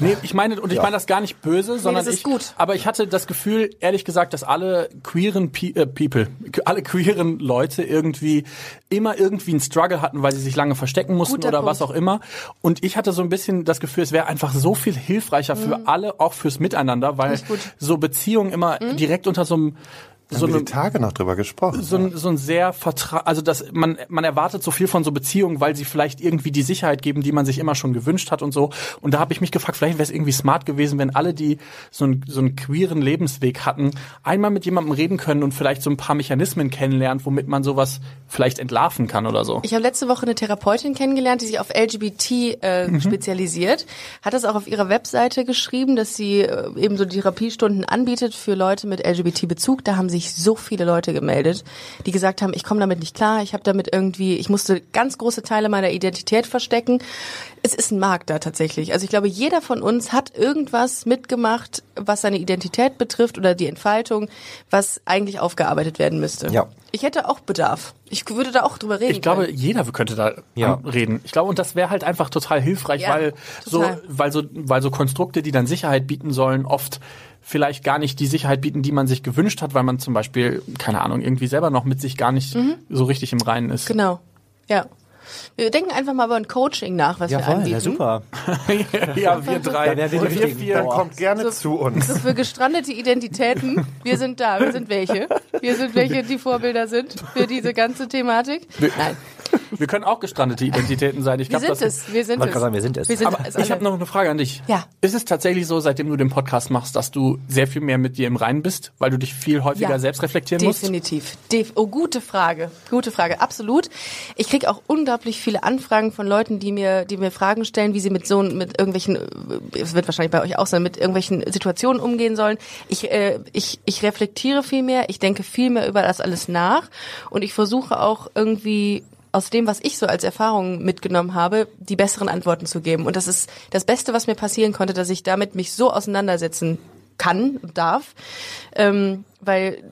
[0.00, 2.54] Nee, ich meine, und ich meine das gar nicht böse, sondern das ist ich, gut.
[2.56, 6.28] aber ich hatte das Gefühl, ehrlich gesagt, dass alle queeren Pe äh, People,
[6.64, 8.44] alle queeren Leute irgendwie
[8.88, 11.70] immer irgendwie einen Struggle hatten, weil sie sich lange verstecken mussten Guter oder Punkt.
[11.70, 12.20] was auch immer.
[12.62, 15.86] Und ich hatte so ein bisschen das Gefühl, es wäre einfach so viel hilfreicher für
[15.86, 17.38] alle, auch fürs Miteinander, weil
[17.78, 19.76] so Beziehungen immer direkt unter so einem
[20.30, 21.82] so haben wir die Tage noch drüber gesprochen.
[21.82, 25.12] so ein, so ein sehr vertra also das man man erwartet so viel von so
[25.12, 28.42] Beziehungen, weil sie vielleicht irgendwie die Sicherheit geben, die man sich immer schon gewünscht hat
[28.42, 28.70] und so.
[29.00, 31.58] Und da habe ich mich gefragt, vielleicht wäre es irgendwie smart gewesen, wenn alle, die
[31.90, 33.90] so einen so einen queeren Lebensweg hatten,
[34.22, 38.00] einmal mit jemandem reden können und vielleicht so ein paar Mechanismen kennenlernt, womit man sowas
[38.28, 39.60] vielleicht entlarven kann oder so.
[39.64, 43.00] Ich habe letzte Woche eine Therapeutin kennengelernt, die sich auf LGBT äh, Mhm.
[43.00, 43.86] spezialisiert.
[44.22, 48.54] Hat das auch auf ihrer Webseite geschrieben, dass sie äh, eben so Therapiestunden anbietet für
[48.54, 49.84] Leute mit LGBT-Bezug.
[49.84, 51.64] Da haben sich so viele Leute gemeldet,
[52.06, 55.18] die gesagt haben, ich komme damit nicht klar, ich habe damit irgendwie, ich musste ganz
[55.18, 56.98] große Teile meiner Identität verstecken.
[57.62, 58.92] Es ist ein Markt da tatsächlich.
[58.92, 63.66] Also ich glaube, jeder von uns hat irgendwas mitgemacht, was seine Identität betrifft oder die
[63.66, 64.28] Entfaltung,
[64.70, 66.48] was eigentlich aufgearbeitet werden müsste.
[66.48, 66.68] Ja.
[66.92, 67.94] Ich hätte auch Bedarf.
[68.08, 69.12] Ich würde da auch drüber reden.
[69.12, 69.56] Ich glaube, können.
[69.56, 70.80] jeder könnte da Ja.
[70.84, 71.20] reden.
[71.24, 74.02] Ich glaube, und das wäre halt einfach total hilfreich, Ja, weil so, total.
[74.08, 76.98] weil so, weil so Konstrukte, die dann Sicherheit bieten sollen, oft
[77.40, 80.62] vielleicht gar nicht die Sicherheit bieten, die man sich gewünscht hat, weil man zum Beispiel,
[80.78, 82.56] keine Ahnung, irgendwie selber noch mit sich gar nicht
[82.88, 83.86] so richtig im Reinen ist.
[83.86, 84.20] Genau.
[84.68, 84.86] Ja.
[85.56, 87.74] Wir denken einfach mal über ein Coaching nach, was Ja, wir voll, anbieten.
[87.74, 88.22] ja, super.
[89.16, 89.96] ja, wir drei.
[89.96, 90.82] Wären wir wir vier.
[90.82, 92.06] Kommt gerne zu uns.
[92.08, 93.86] So für gestrandete Identitäten.
[94.02, 94.60] Wir sind da.
[94.60, 95.28] Wir sind welche.
[95.60, 98.66] Wir sind welche, die Vorbilder sind für diese ganze Thematik.
[98.80, 99.16] Nein.
[99.72, 101.40] Wir können auch gestrandete Identitäten sein.
[101.40, 102.52] Ich Wir glaube, sind das es, wir sind Wollte es.
[102.52, 103.08] gerade sagen, wir sind es.
[103.08, 104.62] Wir sind aber es ich habe noch eine Frage an dich.
[104.68, 104.84] Ja.
[105.00, 108.16] Ist es tatsächlich so, seitdem du den Podcast machst, dass du sehr viel mehr mit
[108.16, 109.98] dir im Reinen bist, weil du dich viel häufiger Ja.
[109.98, 110.82] selbst reflektieren musst?
[110.82, 111.36] Definitiv.
[111.50, 112.70] Def oh, gute Frage.
[112.90, 113.40] Gute Frage.
[113.40, 113.88] Absolut.
[114.36, 118.00] Ich krieg auch unglaublich viele Anfragen von Leuten, die mir, die mir Fragen stellen, wie
[118.00, 119.18] sie mit so mit irgendwelchen,
[119.72, 122.58] es wird wahrscheinlich bei euch auch sein, mit irgendwelchen Situationen umgehen sollen.
[122.88, 126.88] Ich, äh, ich, ich reflektiere viel mehr, ich denke viel mehr über das alles nach
[127.30, 131.96] und ich versuche auch irgendwie aus dem, was ich so als Erfahrung mitgenommen habe, die
[131.96, 133.06] besseren Antworten zu geben.
[133.06, 136.78] Und das ist das Beste, was mir passieren konnte, dass ich damit mich so auseinandersetzen
[137.16, 138.14] kann und darf,
[138.74, 139.84] ähm, weil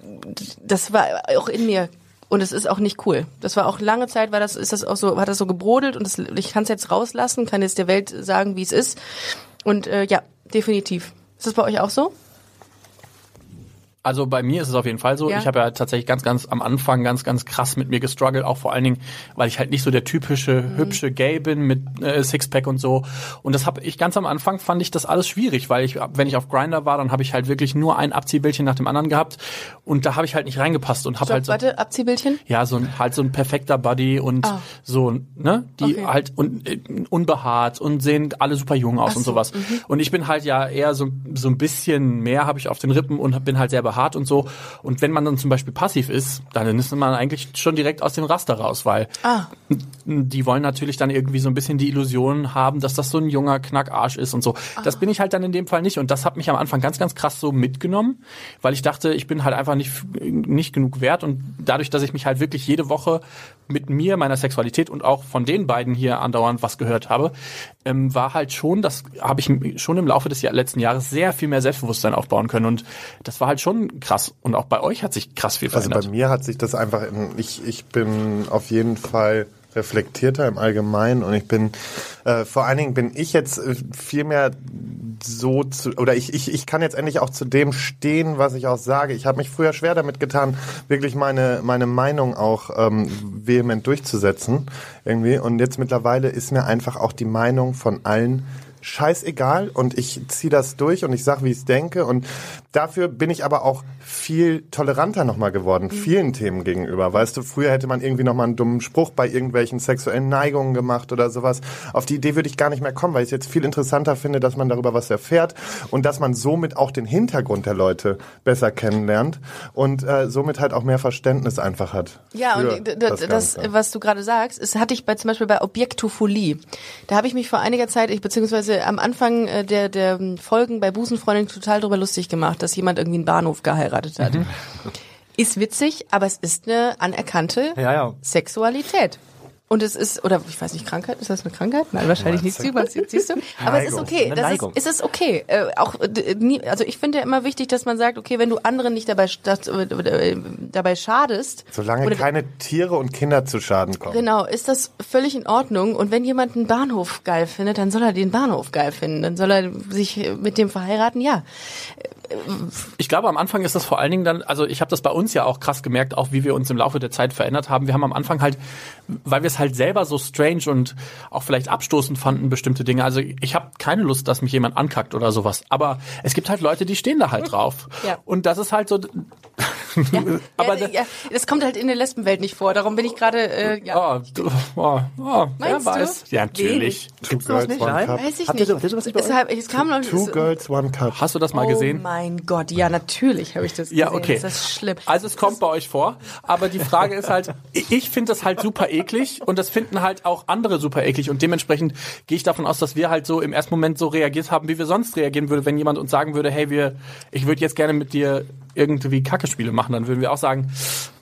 [0.63, 1.07] das war
[1.37, 1.89] auch in mir
[2.29, 3.27] und es ist auch nicht cool.
[3.41, 5.97] Das war auch lange Zeit, war das ist das auch so, hat das so gebrodelt
[5.97, 8.99] und das, ich kann es jetzt rauslassen, kann jetzt der Welt sagen, wie es ist.
[9.65, 10.23] Und äh, ja,
[10.53, 11.13] definitiv.
[11.39, 12.13] Ist das bei euch auch so?
[14.03, 15.29] Also bei mir ist es auf jeden Fall so.
[15.31, 15.39] Ja.
[15.39, 18.57] Ich habe ja tatsächlich ganz, ganz am Anfang ganz, ganz krass mit mir gestruggelt, auch
[18.57, 18.99] vor allen Dingen,
[19.35, 20.77] weil ich halt nicht so der typische Mhm.
[20.77, 23.05] hübsche Gay bin mit äh, Sixpack und so.
[23.43, 26.27] Und das habe ich ganz am Anfang fand ich das alles schwierig, weil ich, wenn
[26.29, 29.09] ich auf Grinder war, dann habe ich halt wirklich nur ein Abziehbildchen nach dem anderen
[29.09, 29.37] gehabt
[29.85, 32.39] und da habe ich halt nicht reingepasst und habe halt so, warte, Abziehbildchen?
[32.47, 34.63] ja so ein halt so ein perfekter Buddy und Ah.
[34.85, 36.07] so ne, die Okay.
[36.07, 36.79] halt un, äh,
[37.11, 39.53] unbehaart und sehen alle super jung aus Ach und so, sowas.
[39.89, 42.91] Und ich bin halt ja eher so so ein bisschen mehr habe ich auf den
[42.91, 44.47] Rippen und bin halt sehr behaart und so.
[44.83, 48.13] Und wenn man dann zum Beispiel passiv ist, dann ist man eigentlich schon direkt aus
[48.15, 49.47] dem Raster raus, weil Ah.
[50.05, 53.29] die wollen natürlich dann irgendwie so ein bisschen die Illusion haben, dass das so ein
[53.29, 54.55] junger Knackarsch ist und so.
[54.85, 55.99] Das bin ich halt dann in dem Fall nicht.
[55.99, 58.23] Und das hat mich am Anfang ganz, ganz krass so mitgenommen,
[58.63, 59.91] weil ich dachte, ich bin halt einfach nicht,
[60.23, 61.25] nicht genug wert.
[61.25, 63.21] Und dadurch, dass ich mich halt wirklich jede Woche
[63.69, 67.33] mit mir, meiner Sexualität und auch von den beiden hier andauernd was gehört habe,
[67.89, 71.33] ähm, war halt schon, das habe ich schon im Laufe des Jahr, letzten Jahres sehr
[71.33, 72.67] viel mehr Selbstbewusstsein aufbauen können.
[72.67, 72.85] Und
[73.25, 74.35] das war halt schon krass.
[74.43, 76.05] Und auch bei euch hat sich krass viel Also verändert.
[76.05, 80.59] bei mir hat sich das einfach in, ich, ich bin auf jeden Fall reflektierter im
[80.59, 81.71] Allgemeinen und ich bin,
[82.25, 84.51] äh, vor allen Dingen bin ich jetzt äh, viel mehr
[85.23, 88.67] so zu, oder ich, ich, ich kann jetzt endlich auch zu dem stehen, was ich
[88.67, 89.15] auch sage.
[89.15, 90.57] Ich habe mich früher schwer damit getan,
[90.87, 94.67] wirklich meine, meine Meinung auch ähm, vehement durchzusetzen
[95.05, 98.45] irgendwie und jetzt mittlerweile ist mir einfach auch die Meinung von allen
[98.81, 102.27] scheißegal und ich ziehe das durch und ich sag, wie ich es denke und
[102.73, 107.13] dafür bin ich aber auch viel toleranter nochmal geworden, vielen Themen gegenüber.
[107.13, 111.13] Weißt du, früher hätte man irgendwie nochmal einen dummen Spruch bei irgendwelchen sexuellen Neigungen gemacht
[111.13, 111.61] oder sowas.
[111.93, 114.17] Auf die Idee würde ich gar nicht mehr kommen, weil ich es jetzt viel interessanter
[114.17, 115.55] finde, dass man darüber was erfährt
[115.91, 119.41] und dass man somit auch den Hintergrund der Leute besser kennenlernt
[119.75, 122.21] und äh, somit halt auch mehr Verständnis einfach hat.
[122.33, 123.73] Ja, und das, Ganze.
[123.73, 126.59] was du gerade sagst, ist, hatte ich bei zum Beispiel bei Objektophilie.
[127.07, 130.39] Da habe ich mich vor einiger Zeit, ich beziehungsweise am Anfang äh, der, der ähm,
[130.39, 134.33] Folgen bei Busenfreundin total drüber lustig gemacht, dass jemand irgendwie einen Bahnhof geheiratet hat.
[135.37, 138.15] Ist witzig, aber es ist eine anerkannte Ja, ja.
[138.23, 139.19] Sexualität.
[139.69, 141.87] Und es ist, oder ich weiß nicht, Krankheit, ist das eine Krankheit?
[141.93, 142.57] Nein, wahrscheinlich nicht.
[142.57, 142.75] Siehst
[143.31, 143.35] du?
[143.65, 144.01] Aber es ist Neigung.
[144.01, 144.29] okay.
[144.31, 144.73] Das ist, Neigung.
[144.75, 145.45] es ist okay.
[145.47, 145.95] Äh, auch,
[146.67, 149.29] also ich finde ja immer wichtig, dass man sagt, okay, wenn du anderen nicht dabei,
[149.43, 150.37] das, äh,
[150.73, 151.67] dabei schadest.
[151.71, 154.15] Solange oder- keine Tiere und Kinder zu Schaden kommen.
[154.15, 155.95] Genau, ist das völlig in Ordnung.
[155.97, 159.23] Und wenn jemand einen Bahnhof geil findet, dann soll er den Bahnhof geil finden.
[159.23, 161.45] Dann soll er sich mit dem verheiraten, ja.
[162.99, 165.11] Ich glaube, am Anfang ist das vor allen Dingen dann, also ich habe das bei
[165.11, 167.87] uns ja auch krass gemerkt, auch wie wir uns im Laufe der Zeit verändert haben.
[167.87, 168.59] Wir haben am Anfang halt,
[169.25, 170.95] weil wir es halt selber so strange und
[171.31, 173.05] auch vielleicht abstoßend fanden, bestimmte Dinge.
[173.05, 175.63] Also ich habe keine Lust, dass mich jemand ankackt oder sowas.
[175.69, 177.89] Aber es gibt halt Leute, die stehen da halt drauf.
[178.07, 178.19] Ja.
[178.25, 179.01] Und das ist halt so.
[180.57, 182.75] aber ja, ja, das kommt halt in der Lesbenwelt nicht vor.
[182.75, 184.23] Darum bin ich gerade, äh, ja.
[184.39, 184.45] Oh,
[184.77, 185.91] oh, oh, wer Meinst du?
[185.91, 186.25] weiß.
[186.31, 187.09] Ja, natürlich.
[187.23, 188.23] Two Girls, One Cup.
[188.23, 188.49] Weiß ich nicht.
[188.49, 191.21] habt ihr sowas nicht bei es, kam noch Two es- Girls, One Cup.
[191.21, 192.03] Hast du das mal oh gesehen?
[192.03, 193.99] mein Gott, ja, natürlich habe ich das gesehen.
[193.99, 194.39] Ja, okay.
[194.41, 194.97] Das ist schlimm.
[195.07, 198.45] Also es kommt bei euch vor, aber die Frage ist halt, ich ich finde das
[198.45, 201.95] halt super eklig und das finden halt auch andere super eklig und dementsprechend
[202.27, 204.79] gehe ich davon aus, dass wir halt so im ersten Moment so reagiert haben, wie
[204.79, 206.97] wir sonst reagieren würden, wenn jemand uns sagen würde, hey, wir,
[207.31, 208.47] ich würde jetzt gerne mit dir
[208.79, 210.71] irgendwie Kackespiele machen, dann würden wir auch sagen,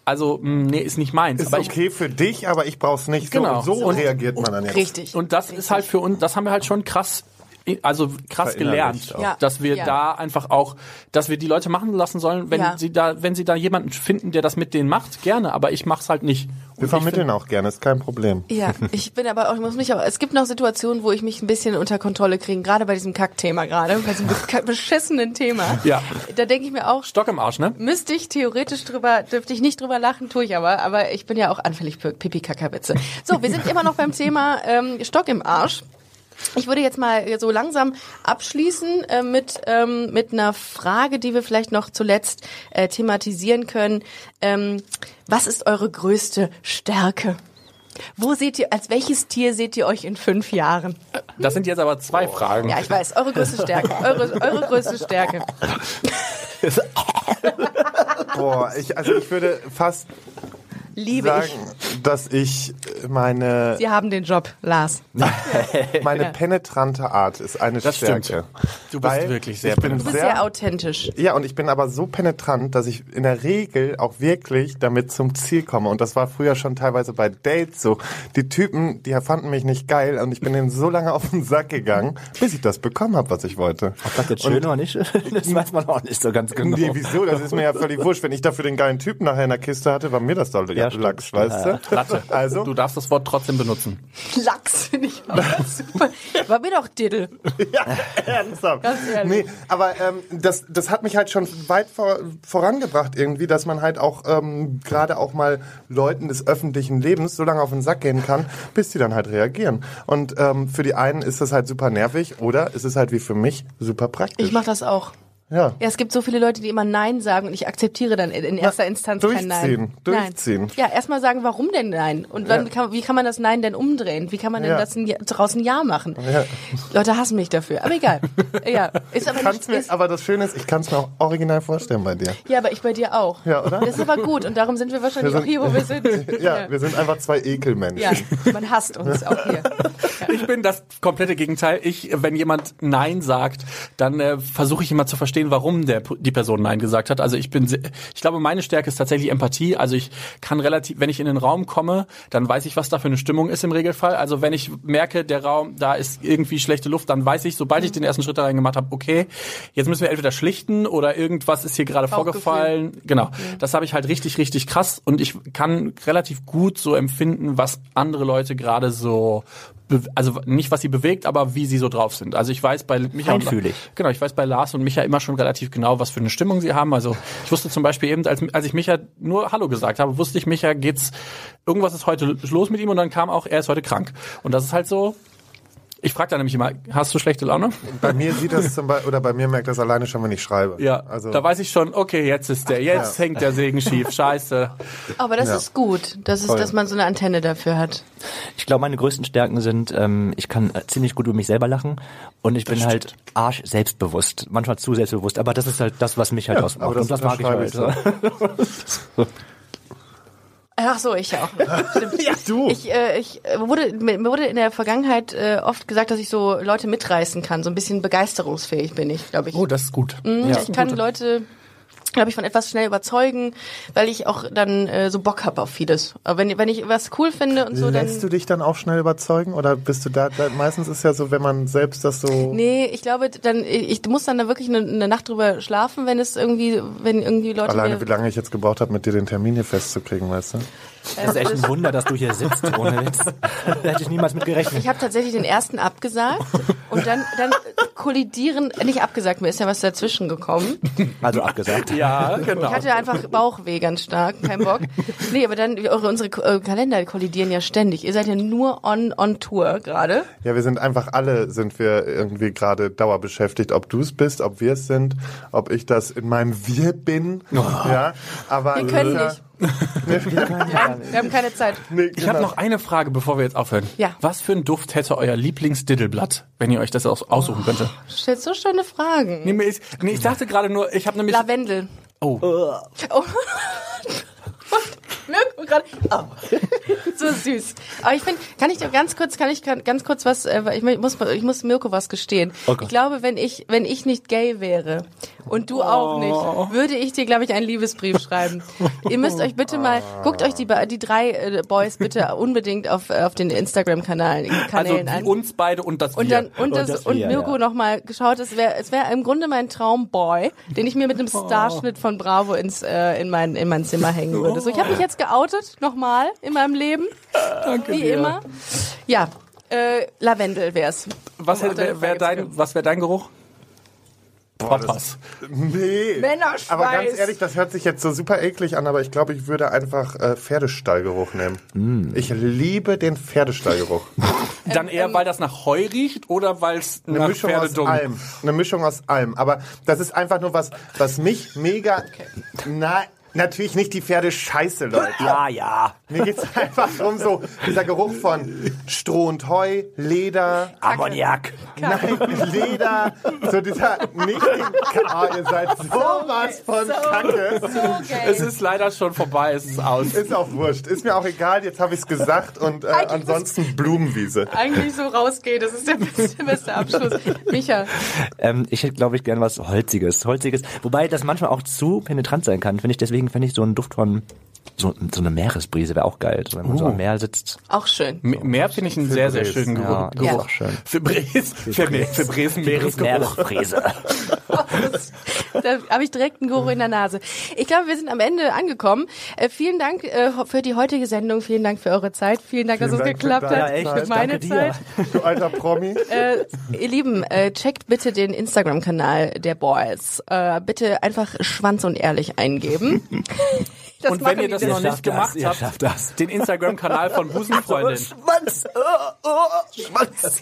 [0.04, 1.40] also mh, nee, ist nicht meins.
[1.40, 3.30] Ist aber ich, okay für dich, aber ich brauch's nicht.
[3.32, 3.62] Genau.
[3.62, 4.76] So, so Und- reagiert man dann jetzt.
[4.76, 5.14] Richtig.
[5.16, 7.24] und das ist halt für uns, das haben wir halt schon krass
[7.82, 9.14] also krass gelernt.
[9.18, 9.36] Ja.
[9.40, 9.84] dass wir Ja.
[9.84, 10.76] da einfach auch,
[11.12, 12.78] dass wir die Leute machen lassen sollen, wenn Ja.
[12.78, 15.84] sie da, wenn sie da jemanden finden, der das mit denen macht, gerne, aber ich
[15.86, 16.48] mach's halt nicht.
[16.76, 18.44] Und Wir vermitteln auch gerne, ist kein Problem.
[18.50, 21.22] Ja, ich bin aber auch, ich muss mich auch, es gibt noch Situationen, wo ich
[21.22, 25.34] mich ein bisschen unter Kontrolle kriege, gerade bei diesem Kackthema gerade, bei diesem be- beschissenen
[25.34, 25.78] Thema.
[25.84, 26.02] Ja.
[26.36, 27.72] Da denke ich mir auch, Stock im Arsch, ne?
[27.78, 31.36] müsste ich theoretisch drüber, dürfte ich nicht drüber lachen, tue ich aber, aber ich bin
[31.36, 32.94] ja auch anfällig für Pipi-Kackerwitze.
[33.24, 35.82] So, wir sind immer noch beim Thema ähm, Stock im Arsch.
[36.54, 41.42] Ich würde jetzt mal so langsam abschließen äh, mit, ähm, mit einer Frage, die wir
[41.42, 44.02] vielleicht noch zuletzt äh, thematisieren können.
[44.40, 44.82] Ähm,
[45.26, 47.36] was ist eure größte Stärke?
[48.16, 50.96] Wo seht ihr, als welches Tier seht ihr euch in fünf Jahren?
[51.38, 52.68] Das sind jetzt aber zwei Fragen.
[52.68, 53.90] Ja, ich weiß, eure größte Stärke.
[54.02, 55.42] Eure, eure größte Stärke.
[58.36, 60.06] Boah, ich, also ich würde fast
[60.96, 61.46] Liebe sagen,
[61.92, 62.02] ich.
[62.02, 62.74] dass ich
[63.06, 65.02] meine, Sie haben den Job, Lars.
[66.02, 68.24] meine penetrante Art ist eine Das Stärke.
[68.24, 68.44] stimmt.
[68.90, 71.10] Du bist Weil wirklich sehr ich bin Du bist sehr authentisch.
[71.16, 75.12] Ja, und ich bin aber so penetrant, dass ich in der Regel auch wirklich damit
[75.12, 75.90] zum Ziel komme.
[75.90, 77.98] Und das war früher schon teilweise bei Dates so.
[78.34, 81.44] Die Typen, die fanden mich nicht geil und ich bin denen so lange auf den
[81.44, 83.94] Sack gegangen, bis ich das bekommen habe, was ich wollte.
[84.04, 84.94] Ob das jetzt schön oder nicht,
[85.32, 86.76] das weiß man auch nicht so ganz genau.
[86.76, 87.26] Nee, wieso?
[87.26, 88.22] Das ist mir ja völlig wurscht.
[88.22, 90.66] Wenn ich dafür den geilen Typen nachher in der Kiste hatte, war mir das doch
[90.70, 91.50] ja, stimmt, Lachs, stimmt.
[91.50, 91.94] weißt du?
[91.94, 92.22] Latte.
[92.30, 93.98] Also, Du darfst das Wort trotzdem benutzen.
[94.44, 96.10] Lachs finde ich auch super.
[96.48, 97.28] War mir doch Diddle.
[97.72, 97.86] ja,
[98.26, 98.82] ernsthaft.
[98.82, 99.44] Ganz ehrlich.
[99.46, 103.80] Nee, aber ähm, das, das hat mich halt schon weit vor, vorangebracht irgendwie, dass man
[103.82, 108.00] halt auch ähm, gerade auch mal Leuten des öffentlichen Lebens so lange auf den Sack
[108.00, 109.84] gehen kann, bis die dann halt reagieren.
[110.06, 113.18] Und ähm, für die einen ist das halt super nervig oder es ist halt wie
[113.18, 114.44] für mich super praktisch.
[114.46, 115.12] Ich mache das auch.
[115.50, 115.56] Ja.
[115.68, 118.58] Ja, es gibt so viele Leute, die immer Nein sagen und ich akzeptiere dann in
[118.58, 119.48] erster Instanz kein Nein.
[119.48, 120.60] durchziehen, durchziehen.
[120.62, 120.70] Nein.
[120.76, 122.24] Ja, erstmal sagen, warum denn Nein?
[122.28, 124.32] Und dann kann, wie kann man das Nein denn umdrehen?
[124.32, 124.78] Wie kann man denn Ja.
[124.78, 126.16] das ein, Ja- draußen Ja machen?
[126.32, 126.44] Ja.
[126.92, 128.20] Leute hassen mich dafür, aber egal.
[128.66, 131.08] ja, ist aber nicht, mir, ist, aber das Schöne ist, ich kann es mir auch
[131.18, 132.34] original vorstellen bei dir.
[132.48, 133.44] ja, aber ich bei dir auch.
[133.46, 133.80] Ja, oder?
[133.80, 136.06] Das ist aber gut und darum sind wir wahrscheinlich Wir auch hier, wo wir sind.
[136.40, 137.98] Ja, wir sind einfach zwei Ekelmenschen.
[137.98, 138.12] ja,
[138.52, 139.62] man hasst uns auch hier.
[140.32, 141.80] Ich bin das komplette Gegenteil.
[141.82, 143.62] Ich, wenn jemand Nein sagt,
[143.96, 147.20] dann äh, versuche ich immer zu verstehen, warum der, die Person Nein gesagt hat.
[147.20, 149.76] Also ich bin, ich glaube, meine Stärke ist tatsächlich Empathie.
[149.76, 150.10] Also ich
[150.40, 153.16] kann relativ, wenn ich in den Raum komme, dann weiß ich, was da für eine
[153.16, 154.16] Stimmung ist im Regelfall.
[154.16, 157.84] Also wenn ich merke, der Raum, da ist irgendwie schlechte Luft, dann weiß ich, sobald
[157.84, 159.26] ich den ersten Schritt da rein gemacht habe, okay,
[159.74, 163.00] jetzt müssen wir entweder schlichten oder irgendwas ist hier gerade vorgefallen.
[163.04, 163.30] Genau.
[163.58, 167.80] Das habe ich halt richtig, richtig krass und ich kann relativ gut so empfinden, was
[167.94, 169.44] andere Leute gerade so
[170.14, 172.34] also nicht was sie bewegt, aber wie sie so drauf sind.
[172.34, 173.74] Also ich weiß bei Micha und, Feinfühlig.
[173.94, 176.60] genau, ich weiß bei Lars und Micha immer schon relativ genau, was für eine Stimmung
[176.60, 176.92] sie haben.
[176.92, 180.38] Also ich wusste zum Beispiel eben, als, als ich Micha nur Hallo gesagt habe, wusste
[180.38, 181.12] ich, Micha geht's,
[181.66, 184.12] irgendwas ist heute los mit ihm und dann kam auch, er ist heute krank.
[184.42, 185.14] Und das ist halt so,
[186.02, 187.70] ich frage dann nämlich immer, hast du schlechte Laune?
[188.00, 190.42] Bei mir sieht das zum Beispiel, oder bei mir merkt das alleine schon, wenn ich
[190.42, 190.80] schreibe.
[190.82, 193.24] Ja, Also, da weiß ich schon, okay, jetzt ist der, jetzt Ja.
[193.24, 194.70] hängt der Segen schief, scheiße.
[195.18, 195.56] Aber das Ja.
[195.56, 196.58] ist gut, das ist, Voll.
[196.58, 198.04] dass man so eine Antenne dafür hat.
[198.56, 201.66] Ich glaube, meine größten Stärken sind, ähm, ich kann äh, ziemlich gut über mich selber
[201.66, 201.96] lachen
[202.42, 206.30] und ich bin halt arsch selbstbewusst, manchmal zu selbstbewusst, aber das ist halt das, was
[206.30, 206.84] mich halt ausmacht.
[206.86, 207.74] aber das und das mag ich halt.
[207.74, 209.26] ich
[210.78, 211.48] Ach so, ich auch.
[211.96, 212.22] Stimmt.
[212.22, 212.68] Ja, du.
[212.68, 216.18] Ich, äh, ich äh, wurde, mir mir wurde in der Vergangenheit äh, oft gesagt, dass
[216.18, 217.62] ich so Leute mitreißen kann.
[217.62, 219.54] So ein bisschen begeisterungsfähig bin ich, glaube ich.
[219.54, 220.16] Oh, das ist gut.
[220.22, 220.60] Mhm, Ja.
[220.60, 221.42] ich kann Leute,
[222.16, 223.54] glaube ich, von etwas schnell überzeugen,
[223.94, 226.14] weil ich auch dann äh, so Bock habe auf vieles.
[226.24, 228.06] Aber wenn, wenn ich was cool finde und so, dann...
[228.06, 229.52] Lässt du dich dann auch schnell überzeugen?
[229.52, 232.54] Oder bist du da, da meistens ist ja so, wenn man selbst das so.
[232.54, 236.18] Nee, ich glaube, dann ich muss dann da wirklich eine, eine Nacht drüber schlafen, wenn
[236.18, 239.26] es irgendwie, wenn irgendwie Leute Alleine, wie lange ich jetzt gebraucht habe, mit dir den
[239.26, 240.58] Termin hier festzukriegen, weißt du?
[241.14, 243.18] Das ist echt ein Wunder, dass du hier sitzt, ohne Witz.
[243.82, 244.80] da hätte ich niemals mit gerechnet.
[244.80, 246.42] Ich habe tatsächlich den ersten abgesagt
[246.90, 247.50] und dann, dann
[247.94, 250.78] kollidieren, nicht abgesagt, mir ist ja was dazwischen gekommen.
[251.22, 251.90] Also abgesagt.
[251.90, 252.68] Ja, genau.
[252.68, 254.80] Ich hatte einfach Bauchweh ganz stark, kein Bock.
[255.32, 258.04] Nee, aber dann, eure, unsere äh, Kalender kollidieren ja ständig.
[258.04, 260.24] Ihr seid ja nur on, on Tour gerade.
[260.44, 264.60] Ja, wir sind einfach alle, sind wir irgendwie gerade dauerbeschäftigt, ob du es bist, ob
[264.60, 265.16] wir es sind,
[265.52, 267.42] ob ich das in meinem Wir bin.
[267.50, 268.14] Ja,
[268.48, 269.42] aber Wir können Ja, nicht.
[269.58, 271.74] Ja, wir haben keine Zeit.
[271.90, 272.48] Nee, Ich habe genau.
[272.50, 273.86] noch eine Frage, bevor wir jetzt aufhören.
[273.96, 274.14] Ja.
[274.20, 277.88] Was für ein Duft hätte euer Lieblingsdiddleblatt, wenn ihr euch das aus aussuchen könntet?
[278.08, 279.42] Du stellst so schöne Fragen.
[279.44, 281.34] Nee, ist- nee, ich dachte gerade nur, ich habe nämlich...
[281.34, 281.88] Lavendel.
[282.20, 282.38] Oh.
[282.42, 283.22] Oh.
[285.28, 285.84] Mirko gerade.
[286.10, 286.24] Oh.
[287.16, 287.74] So süß.
[288.02, 290.82] Aber ich finde, kann ich dir ganz kurz, kann ich ganz kurz was, äh, ich
[290.98, 292.52] muss, ich muss Mirko was gestehen.
[292.82, 295.04] ich glaube, wenn ich, wenn ich nicht gay wäre
[295.48, 298.62] und du auch nicht, würde ich dir, glaube ich, einen Liebesbrief schreiben.
[299.08, 303.10] Ihr müsst euch bitte mal, guckt euch die, die drei äh, Boys bitte unbedingt auf,
[303.10, 305.24] äh, auf den Instagram-Kanälen Also Kanälen wie an.
[305.24, 306.42] uns beide und das Und wir.
[306.42, 307.58] dann und, das, das und wir, Mirko ja.
[307.58, 311.18] noch mal geschaut, es wäre es wäre im Grunde mein Traumboy, den ich mir mit
[311.18, 314.60] einem Starschnitt von Bravo ins äh, in mein in mein Zimmer hängen würde.
[314.60, 317.04] So, ich habe mich jetzt geoutet nochmal in meinem Leben,
[317.86, 318.14] wie dir.
[318.14, 318.40] immer.
[319.06, 319.28] Ja,
[319.68, 321.06] äh, Lavendel wär's.
[321.38, 323.28] was Um wär, wär dein, was wäre dein Geruch?
[324.58, 325.18] Boah, Papas.
[325.48, 326.18] Nee.
[326.20, 326.70] Männerschweiß.
[326.70, 329.46] Aber ganz ehrlich, das hört sich jetzt so super eklig an, aber ich glaube, ich
[329.46, 332.12] würde einfach äh, Pferdestallgeruch nehmen.
[332.14, 334.06] Ich liebe den Pferdestallgeruch.
[334.64, 338.18] Dann eher, weil das nach Heu riecht oder weil es Eine nach Mischung aus allem.
[338.42, 339.36] Eine Mischung aus allem.
[339.36, 342.02] Aber das ist einfach nur was, was mich mega.
[342.64, 343.02] Na,
[343.36, 345.06] Natürlich nicht die Pferde scheiße, Leute.
[345.20, 345.94] Ja, ja.
[346.08, 351.52] Mir geht's einfach um so dieser Geruch von Stroh und Heu, Leder, Ammoniak.
[351.80, 352.18] nein,
[352.52, 353.12] Leder,
[353.50, 354.62] so dieser nicht den,
[355.14, 357.60] oh, ihr seid sowas von Kacke.
[358.26, 360.14] Es ist leider schon vorbei, es ist aus.
[360.14, 364.46] Ist auch wurscht, ist mir auch egal, jetzt habe ich's gesagt und äh, ansonsten Blumenwiese.
[364.54, 367.14] Eigentlich so rausgehen, das ist der beste, beste Abschluss.
[367.50, 367.84] Micha,
[368.38, 370.24] Ähm, ich hätte, glaube ich, gern was Holziges.
[370.24, 370.62] Holziges.
[370.82, 372.96] Wobei das manchmal auch zu penetrant sein kann, finde ich.
[372.96, 374.22] Deswegen finde ich so einen Duft von
[374.76, 376.44] so, so eine Meeresbrise wäre auch geil.
[376.50, 377.58] So, wenn man so am Meer sitzt.
[377.68, 378.20] auch schön.
[378.22, 380.24] M- Meer finde ich einen sehr, sehr schönen Ja, Geruch.
[380.26, 380.36] Ja.
[380.38, 380.76] auch schön.
[380.84, 383.36] Für Bres, für, Me- für Bres ein Meeresgeruch.
[383.36, 383.82] Meeresbrise.
[385.62, 387.18] Da habe ich direkt einen Geruch in der Nase.
[387.56, 389.06] Ich glaube, wir sind am Ende angekommen.
[389.36, 391.40] Äh, vielen Dank äh, für die heutige Sendung.
[391.40, 392.40] Vielen Dank für eure Zeit.
[392.42, 393.58] Vielen Dank, dass es Vielen Dank für geklappt hat.
[393.58, 393.88] Ja, echt.
[393.88, 394.48] Für meine Danke dir.
[394.96, 395.06] Zeit.
[395.12, 395.94] Du alter Promi.
[396.10, 396.44] Äh,
[396.78, 400.22] ihr Lieben, äh, checkt bitte den Instagram-Kanal der Boys.
[400.26, 403.02] Äh, bitte einfach Schwanz und ehrlich eingeben.
[404.06, 406.14] Das Und wenn ihr das noch nicht das, gemacht habt, schafft das.
[406.14, 407.96] den Instagram-Kanal von Busenfreundin.
[407.96, 408.64] Schwanz.
[408.72, 408.80] Oh,
[409.24, 410.40] oh, Schwanz.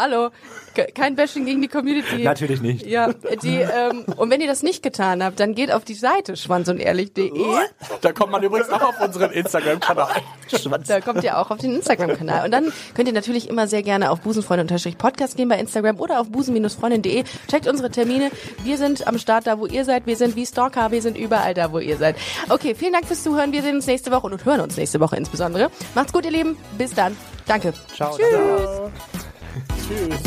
[0.00, 0.30] Hallo,
[0.74, 2.22] ke- kein Bashing gegen die Community.
[2.22, 2.86] Natürlich nicht.
[2.86, 6.36] Ja, die, ähm, und wenn ihr das nicht getan habt, dann geht auf die Seite
[6.36, 7.30] schwanzundehrlich.de.
[8.00, 10.08] Da kommt man übrigens auch auf unseren Instagram-Kanal.
[10.48, 10.88] Schwanz.
[10.88, 12.46] Da kommt ihr auch auf den Instagram-Kanal.
[12.46, 16.30] Und dann könnt ihr natürlich immer sehr gerne auf busenfreunde-podcast gehen bei Instagram oder auf
[16.30, 17.24] busen-freundin.de.
[17.50, 18.30] Checkt unsere Termine.
[18.64, 20.06] Wir sind am Start da, wo ihr seid.
[20.06, 20.90] Wir sind wie Stalker.
[20.90, 22.16] Wir sind überall da, wo ihr seid.
[22.48, 23.52] Okay, vielen Dank fürs Zuhören.
[23.52, 25.70] Wir sehen uns nächste Woche und hören uns nächste Woche insbesondere.
[25.94, 26.56] Macht's gut, ihr Lieben.
[26.78, 27.16] Bis dann.
[27.46, 27.72] Danke.
[27.94, 28.16] Ciao.
[29.90, 30.22] Tschüss.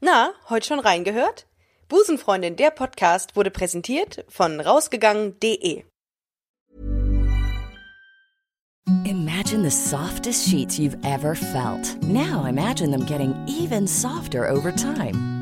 [0.00, 1.46] Na, heute schon reingehört?
[1.92, 5.84] Busenfreundin, der Podcast wurde präsentiert von rausgegangen.de.
[9.04, 12.02] Imagine the softest sheets you've ever felt.
[12.02, 15.41] Now imagine them getting even softer over time.